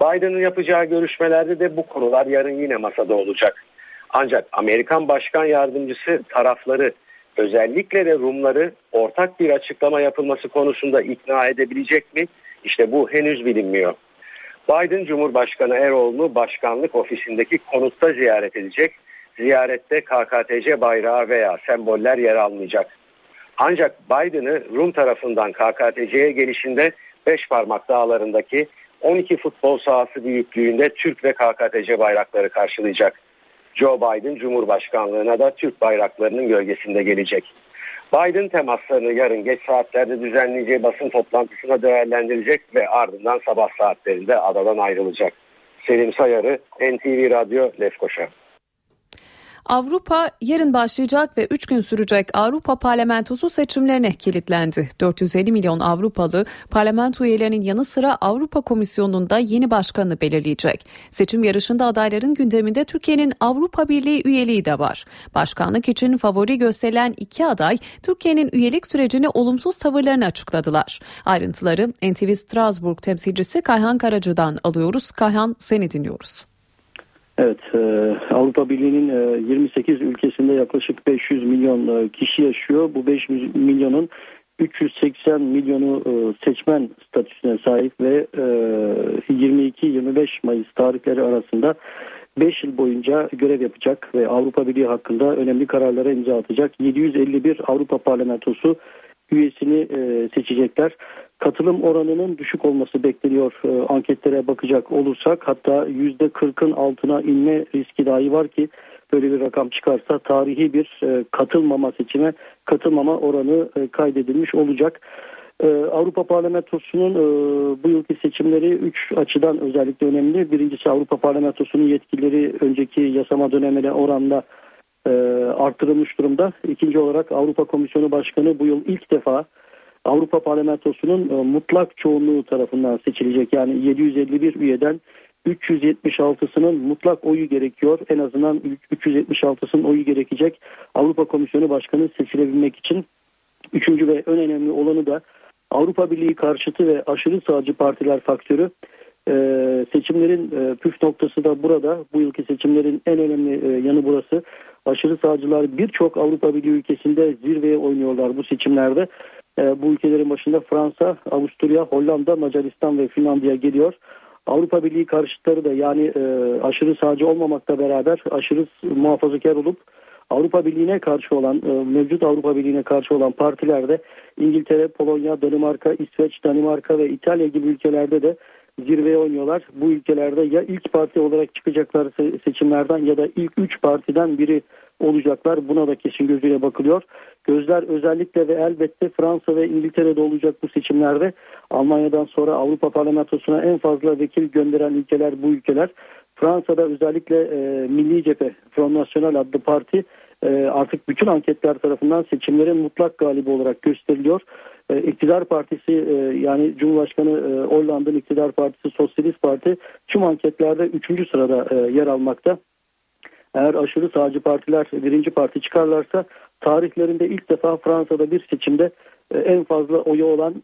[0.00, 3.64] Biden'ın yapacağı görüşmelerde de bu konular yarın yine masada olacak.
[4.10, 6.92] Ancak Amerikan Başkan Yardımcısı tarafları
[7.36, 12.26] özellikle de Rumları ortak bir açıklama yapılması konusunda ikna edebilecek mi?
[12.64, 13.94] İşte bu henüz bilinmiyor.
[14.68, 18.92] Biden Cumhurbaşkanı Eroğlu'nu başkanlık ofisindeki konutta ziyaret edecek.
[19.36, 22.98] Ziyarette KKTC bayrağı veya semboller yer almayacak.
[23.58, 26.90] Ancak Biden'ı Rum tarafından KKTC'ye gelişinde
[27.26, 28.66] beş parmak dağlarındaki
[29.00, 33.20] 12 futbol sahası büyüklüğünde Türk ve KKTC bayrakları karşılayacak.
[33.74, 37.44] Joe Biden Cumhurbaşkanlığına da Türk bayraklarının gölgesinde gelecek.
[38.12, 45.32] Biden temaslarını yarın geç saatlerde düzenleyeceği basın toplantısına değerlendirecek ve ardından sabah saatlerinde adadan ayrılacak.
[45.86, 48.28] Selim Sayarı, NTV Radyo, Lefkoşa.
[49.66, 54.88] Avrupa yarın başlayacak ve 3 gün sürecek Avrupa Parlamentosu seçimlerine kilitlendi.
[55.00, 60.86] 450 milyon Avrupalı parlamento üyelerinin yanı sıra Avrupa Komisyonu'nda yeni başkanı belirleyecek.
[61.10, 65.04] Seçim yarışında adayların gündeminde Türkiye'nin Avrupa Birliği üyeliği de var.
[65.34, 71.00] Başkanlık için favori gösterilen iki aday Türkiye'nin üyelik sürecini olumsuz tavırlarını açıkladılar.
[71.24, 75.10] Ayrıntıları NTV Strasbourg temsilcisi Kayhan Karacı'dan alıyoruz.
[75.10, 76.51] Kayhan seni dinliyoruz.
[77.38, 77.78] Evet, e,
[78.34, 82.90] Avrupa Birliği'nin e, 28 ülkesinde yaklaşık 500 milyon e, kişi yaşıyor.
[82.94, 84.08] Bu 500 milyonun
[84.58, 86.12] 380 milyonu e,
[86.44, 88.40] seçmen statüsüne sahip ve e,
[89.32, 91.74] 22-25 Mayıs tarihleri arasında
[92.40, 97.98] 5 yıl boyunca görev yapacak ve Avrupa Birliği hakkında önemli kararlara imza atacak 751 Avrupa
[97.98, 98.76] Parlamentosu
[99.30, 100.96] üyesini e, seçecekler.
[101.42, 105.48] Katılım oranının düşük olması bekleniyor e, anketlere bakacak olursak.
[105.48, 108.68] Hatta %40'ın altına inme riski dahi var ki
[109.12, 112.32] böyle bir rakam çıkarsa tarihi bir e, katılmama seçime
[112.64, 115.00] katılmama oranı e, kaydedilmiş olacak.
[115.60, 117.24] E, Avrupa Parlamentosu'nun e,
[117.82, 120.52] bu yılki seçimleri 3 açıdan özellikle önemli.
[120.52, 124.42] Birincisi Avrupa Parlamentosu'nun yetkileri önceki yasama dönemine oranla
[125.06, 125.10] e,
[125.58, 126.52] artırılmış durumda.
[126.68, 129.44] İkinci olarak Avrupa Komisyonu Başkanı bu yıl ilk defa
[130.04, 133.52] Avrupa Parlamentosu'nun e, mutlak çoğunluğu tarafından seçilecek.
[133.52, 135.00] Yani 751 üyeden
[135.46, 137.98] 376'sının mutlak oyu gerekiyor.
[138.08, 138.60] En azından
[138.92, 140.60] 376'sının oyu gerekecek.
[140.94, 143.04] Avrupa Komisyonu Başkanı seçilebilmek için.
[143.72, 145.20] Üçüncü ve en önemli olanı da
[145.70, 148.70] Avrupa Birliği karşıtı ve aşırı sağcı partiler faktörü.
[149.28, 151.98] Ee, seçimlerin e, püf noktası da burada.
[152.12, 154.42] Bu yılki seçimlerin en önemli e, yanı burası.
[154.86, 159.06] aşırı sağcılar birçok Avrupa Birliği ülkesinde zirveye oynuyorlar bu seçimlerde.
[159.58, 163.94] E, bu ülkelerin başında Fransa, Avusturya, Hollanda, Macaristan ve Finlandiya geliyor.
[164.46, 166.20] Avrupa Birliği karşıtları da yani e,
[166.62, 169.76] aşırı sağcı olmamakla beraber aşırı muhafazakar olup
[170.30, 173.98] Avrupa Birliği'ne karşı olan e, mevcut Avrupa Birliği'ne karşı olan partilerde
[174.40, 178.36] İngiltere, Polonya, Danimarka, İsveç, Danimarka ve İtalya gibi ülkelerde de
[178.78, 179.62] zirveye oynuyorlar.
[179.74, 182.08] Bu ülkelerde ya ilk parti olarak çıkacaklar
[182.44, 184.62] seçimlerden ya da ilk üç partiden biri
[185.02, 185.68] olacaklar.
[185.68, 187.02] Buna da kesin gözüyle bakılıyor.
[187.44, 191.32] Gözler özellikle ve elbette Fransa ve İngiltere'de olacak bu seçimlerde.
[191.70, 195.88] Almanya'dan sonra Avrupa Parlamentosu'na en fazla vekil gönderen ülkeler bu ülkeler.
[196.34, 200.04] Fransa'da özellikle e, Milli Cephe Front National adlı parti
[200.42, 204.40] e, artık bütün anketler tarafından seçimlerin mutlak galibi olarak gösteriliyor.
[204.90, 209.76] E, iktidar partisi e, yani Cumhurbaşkanı e, Hollanda'nın iktidar partisi Sosyalist Parti
[210.08, 211.30] tüm anketlerde 3.
[211.30, 212.58] sırada e, yer almakta.
[213.54, 216.24] Eğer aşırı sağcı partiler birinci parti çıkarlarsa
[216.60, 218.90] tarihlerinde ilk defa Fransa'da bir seçimde
[219.34, 220.54] e, en fazla oyu olan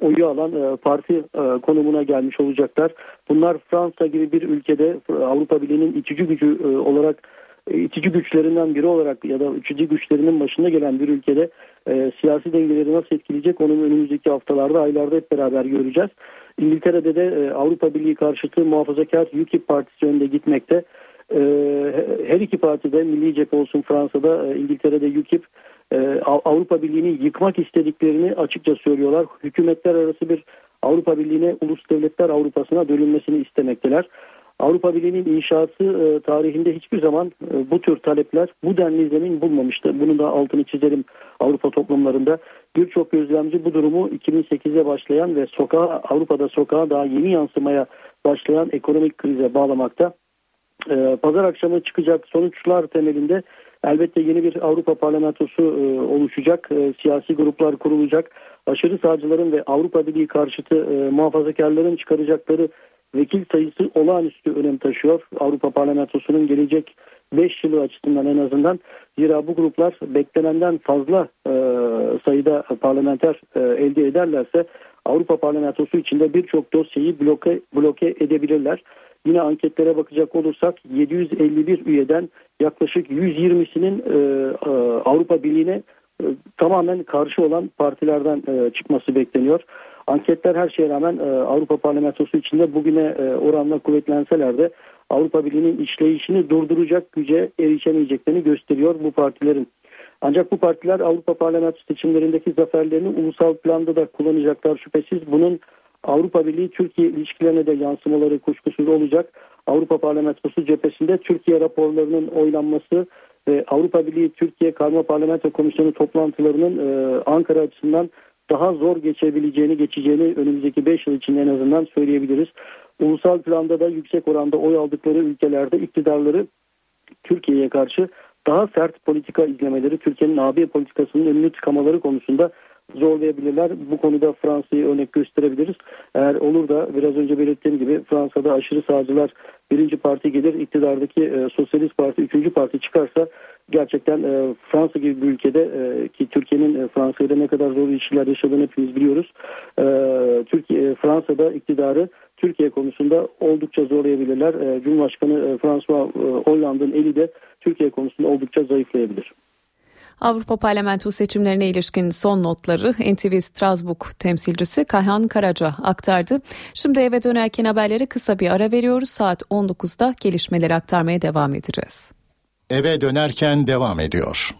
[0.00, 2.92] oyu alan e, parti e, konumuna gelmiş olacaklar.
[3.28, 7.28] Bunlar Fransa gibi bir ülkede Avrupa Birliği'nin itici gücü olarak
[7.70, 11.50] itici güçlerinden biri olarak ya da itici güçlerinin başında gelen bir ülkede
[11.88, 16.10] e, siyasi dengeleri nasıl etkileyecek onun önümüzdeki haftalarda aylarda hep beraber göreceğiz.
[16.60, 20.84] İngiltere'de de e, Avrupa Birliği karşıtı muhafazakar UKIP partisi önünde gitmekte.
[21.32, 21.38] E,
[22.26, 25.46] her iki partide Milli Cephe olsun Fransa'da e, İngiltere'de UKIP
[25.92, 29.26] e, Avrupa Birliği'ni yıkmak istediklerini açıkça söylüyorlar.
[29.44, 30.44] Hükümetler arası bir
[30.82, 34.08] Avrupa Birliği'ne ulus devletler Avrupa'sına bölünmesini istemekteler.
[34.58, 37.32] Avrupa Birliği'nin inşası e, tarihinde hiçbir zaman
[37.70, 40.00] bu tür talepler bu denli zemin bulmamıştı.
[40.00, 41.04] Bunun da altını çizelim
[41.40, 42.38] Avrupa toplumlarında.
[42.76, 47.86] Birçok gözlemci bu durumu 2008'de başlayan ve sokağa Avrupa'da sokağa daha yeni yansımaya
[48.26, 50.12] başlayan ekonomik krize bağlamakta.
[50.90, 53.42] E, pazar akşamı çıkacak sonuçlar temelinde
[53.84, 56.68] elbette yeni bir Avrupa parlamentosu e, oluşacak.
[56.72, 58.30] E, siyasi gruplar kurulacak.
[58.66, 62.68] Aşırı sağcıların ve Avrupa Birliği karşıtı e, muhafazakarların çıkaracakları
[63.14, 65.22] vekil sayısı olağanüstü önem taşıyor.
[65.40, 66.96] Avrupa Parlamentosu'nun gelecek
[67.32, 68.80] 5 yılı açısından en azından.
[69.18, 71.52] Zira bu gruplar beklenenden fazla e,
[72.24, 74.64] sayıda parlamenter e, elde ederlerse
[75.04, 78.82] Avrupa Parlamentosu içinde birçok dosyayı bloke, bloke edebilirler.
[79.26, 82.28] Yine anketlere bakacak olursak 751 üyeden
[82.60, 84.16] yaklaşık 120'sinin e,
[84.66, 84.70] e,
[85.04, 85.82] Avrupa Birliği'ne
[86.22, 86.24] e,
[86.56, 89.60] tamamen karşı olan partilerden e, çıkması bekleniyor.
[90.06, 94.70] Anketler her şeye rağmen e, Avrupa Parlamentosu içinde bugüne e, oranla kuvvetlenseler de
[95.10, 99.68] Avrupa Birliği'nin işleyişini durduracak güce erişemeyeceklerini gösteriyor bu partilerin.
[100.20, 105.32] Ancak bu partiler Avrupa Parlamentosu seçimlerindeki zaferlerini ulusal planda da kullanacaklar şüphesiz.
[105.32, 105.60] Bunun
[106.04, 109.32] Avrupa Birliği Türkiye ilişkilerine de yansımaları kuşkusuz olacak.
[109.66, 113.06] Avrupa Parlamentosu cephesinde Türkiye raporlarının oylanması
[113.48, 118.10] ve Avrupa Birliği Türkiye Karma Parlamento Komisyonu toplantılarının e, Ankara açısından
[118.50, 122.48] daha zor geçebileceğini, geçeceğini önümüzdeki 5 yıl için en azından söyleyebiliriz.
[123.00, 126.46] Ulusal planda da yüksek oranda oy aldıkları ülkelerde iktidarları
[127.24, 128.08] Türkiye'ye karşı
[128.46, 132.50] daha sert politika izlemeleri, Türkiye'nin AB politikasının önünü tıkamaları konusunda
[132.94, 133.72] zorlayabilirler.
[133.90, 135.74] Bu konuda Fransa'yı örnek gösterebiliriz.
[136.14, 139.30] Eğer olur da biraz önce belirttiğim gibi Fransa'da aşırı sağcılar
[139.70, 143.28] birinci parti gelir, iktidardaki e, sosyalist parti üçüncü parti çıkarsa
[143.70, 147.88] gerçekten e, Fransa gibi bir ülkede e, ki Türkiye'nin e, Fransa ile ne kadar zor
[147.88, 149.32] ilişkiler yaşadığını hepimiz biliyoruz.
[149.78, 149.84] E,
[150.46, 154.54] Türkiye e, Fransa'da iktidarı Türkiye konusunda oldukça zorlayabilirler.
[154.54, 159.32] E, Cumhurbaşkanı e, François e, Hollande'ın eli de Türkiye konusunda oldukça zayıflayabilir.
[160.20, 166.40] Avrupa Parlamento seçimlerine ilişkin son notları NTV Strasbourg temsilcisi Kayhan Karaca aktardı.
[166.74, 169.10] Şimdi eve dönerken haberleri kısa bir ara veriyoruz.
[169.10, 172.12] Saat 19'da gelişmeleri aktarmaya devam edeceğiz.
[172.70, 174.54] Eve dönerken devam ediyor.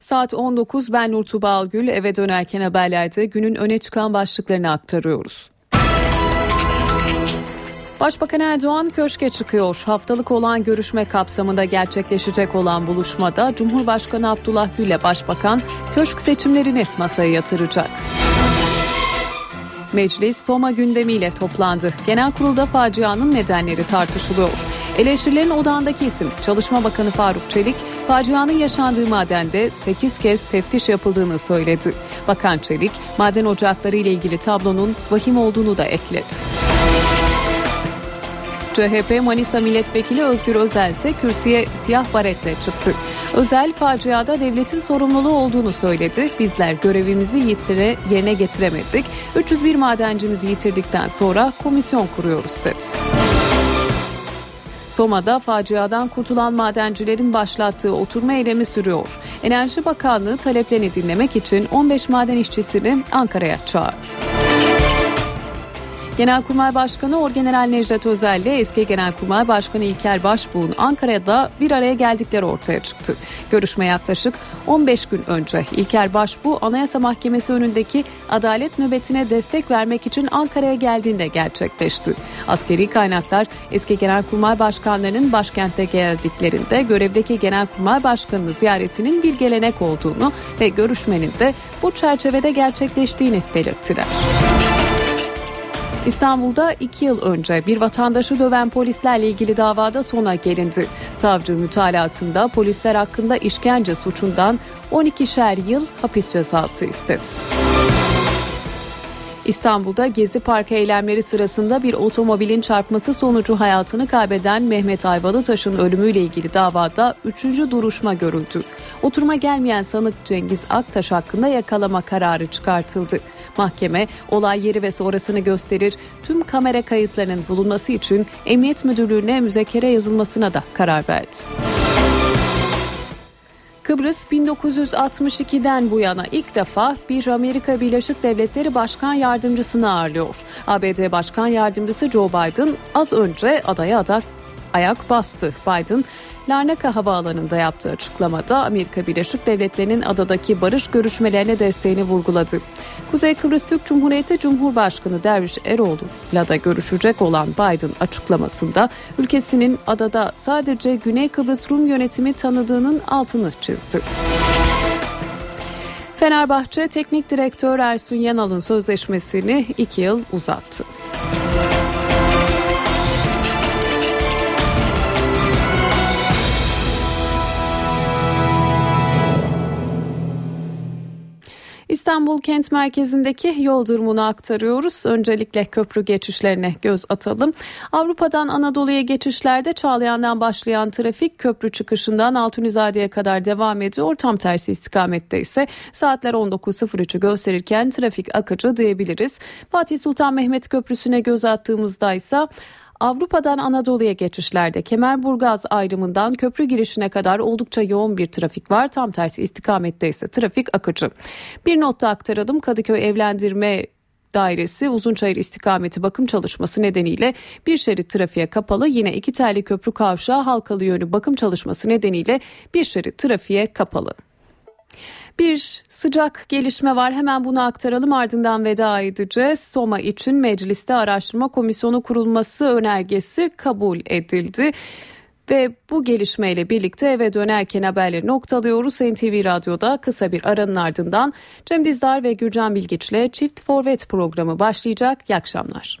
[0.00, 5.51] Saat 19 ben Nur Tuba Algül eve dönerken haberlerde günün öne çıkan başlıklarını aktarıyoruz.
[8.02, 9.82] Başbakan Erdoğan köşke çıkıyor.
[9.86, 15.62] Haftalık olan görüşme kapsamında gerçekleşecek olan buluşmada Cumhurbaşkanı Abdullah Gül ile Başbakan
[15.94, 17.90] köşk seçimlerini masaya yatıracak.
[19.92, 21.94] Meclis Soma gündemiyle toplandı.
[22.06, 24.50] Genel kurulda facianın nedenleri tartışılıyor.
[24.98, 27.76] Eleştirilerin odağındaki isim Çalışma Bakanı Faruk Çelik,
[28.08, 31.94] facianın yaşandığı madende 8 kez teftiş yapıldığını söyledi.
[32.28, 36.71] Bakan Çelik, maden ocakları ile ilgili tablonun vahim olduğunu da ekledi.
[38.74, 42.94] CHP Manisa Milletvekili Özgür Özel ise kürsüye siyah baretle çıktı.
[43.34, 46.30] Özel faciada devletin sorumluluğu olduğunu söyledi.
[46.38, 49.04] Bizler görevimizi yitire yerine getiremedik.
[49.36, 52.82] 301 madencimizi yitirdikten sonra komisyon kuruyoruz dedi.
[54.92, 59.18] Soma'da faciadan kurtulan madencilerin başlattığı oturma eylemi sürüyor.
[59.42, 64.91] Enerji Bakanlığı taleplerini dinlemek için 15 maden işçisini Ankara'ya çağırdı.
[66.16, 72.44] Genelkurmay Başkanı Orgeneral Necdet Özel ile eski Genelkurmay Başkanı İlker Başbuğ'un Ankara'da bir araya geldikleri
[72.44, 73.16] ortaya çıktı.
[73.50, 74.34] Görüşme yaklaşık
[74.66, 81.26] 15 gün önce İlker Başbuğ Anayasa Mahkemesi önündeki adalet nöbetine destek vermek için Ankara'ya geldiğinde
[81.26, 82.14] gerçekleşti.
[82.48, 90.68] Askeri kaynaklar eski Genelkurmay Başkanlarının başkentte geldiklerinde görevdeki Genelkurmay Başkanı'nı ziyaretinin bir gelenek olduğunu ve
[90.68, 94.06] görüşmenin de bu çerçevede gerçekleştiğini belirttiler.
[96.06, 100.86] İstanbul'da iki yıl önce bir vatandaşı döven polislerle ilgili davada sona gelindi.
[101.16, 104.58] Savcı mütalasında polisler hakkında işkence suçundan
[104.92, 107.22] 12'şer yıl hapis cezası istedi.
[109.44, 116.54] İstanbul'da Gezi Parkı eylemleri sırasında bir otomobilin çarpması sonucu hayatını kaybeden Mehmet Ayvalıtaş'ın ölümüyle ilgili
[116.54, 118.62] davada üçüncü duruşma görüldü.
[119.02, 123.18] Oturma gelmeyen sanık Cengiz Aktaş hakkında yakalama kararı çıkartıldı.
[123.56, 130.54] Mahkeme olay yeri ve sonrasını gösterir tüm kamera kayıtlarının bulunması için Emniyet Müdürlüğü'ne müzekere yazılmasına
[130.54, 131.36] da karar verdi.
[133.82, 140.36] Kıbrıs 1962'den bu yana ilk defa bir Amerika Birleşik Devletleri Başkan Yardımcısını ağırlıyor.
[140.66, 144.22] ABD Başkan Yardımcısı Joe Biden az önce adaya adak
[144.72, 145.54] ayak bastı.
[145.66, 146.04] Biden
[146.48, 152.60] Larnaka Havaalanı'nda yaptığı açıklamada Amerika Birleşik Devletleri'nin adadaki barış görüşmelerine desteğini vurguladı.
[153.10, 158.88] Kuzey Kıbrıs Türk Cumhuriyeti Cumhurbaşkanı Derviş Eroğlu'yla da görüşecek olan Biden açıklamasında
[159.18, 164.00] ülkesinin adada sadece Güney Kıbrıs Rum yönetimi tanıdığının altını çizdi.
[166.16, 170.84] Fenerbahçe Teknik Direktör Ersun Yanal'ın sözleşmesini iki yıl uzattı.
[181.92, 185.06] İstanbul kent merkezindeki yol durumunu aktarıyoruz.
[185.06, 187.52] Öncelikle köprü geçişlerine göz atalım.
[187.92, 194.14] Avrupa'dan Anadolu'ya geçişlerde Çağlayan'dan başlayan trafik köprü çıkışından Altunizade'ye kadar devam ediyor.
[194.14, 199.38] Tam tersi istikamette ise saatler 19.03'ü gösterirken trafik akıcı diyebiliriz.
[199.70, 202.46] Fatih Sultan Mehmet Köprüsü'ne göz attığımızda ise
[203.02, 208.88] Avrupa'dan Anadolu'ya geçişlerde Kemerburgaz ayrımından köprü girişine kadar oldukça yoğun bir trafik var.
[208.88, 211.10] Tam tersi istikamette ise trafik akıcı.
[211.66, 213.86] Bir notta aktaralım Kadıköy evlendirme
[214.34, 217.34] dairesi Uzunçayır istikameti bakım çalışması nedeniyle
[217.66, 218.88] bir şerit trafiğe kapalı.
[218.88, 222.40] Yine iki telli köprü kavşağı halkalı yönü bakım çalışması nedeniyle
[222.74, 224.14] bir şerit trafiğe kapalı.
[225.38, 229.60] Bir sıcak gelişme var hemen bunu aktaralım ardından veda edeceğiz.
[229.60, 234.72] Soma için mecliste araştırma komisyonu kurulması önergesi kabul edildi.
[235.50, 239.00] Ve bu gelişmeyle birlikte eve dönerken haberleri noktalıyoruz.
[239.00, 241.32] NTV Radyo'da kısa bir aranın ardından
[241.66, 245.18] Cem Dizdar ve Gürcan Bilgiç'le Çift Forvet programı başlayacak.
[245.28, 246.00] İyi akşamlar.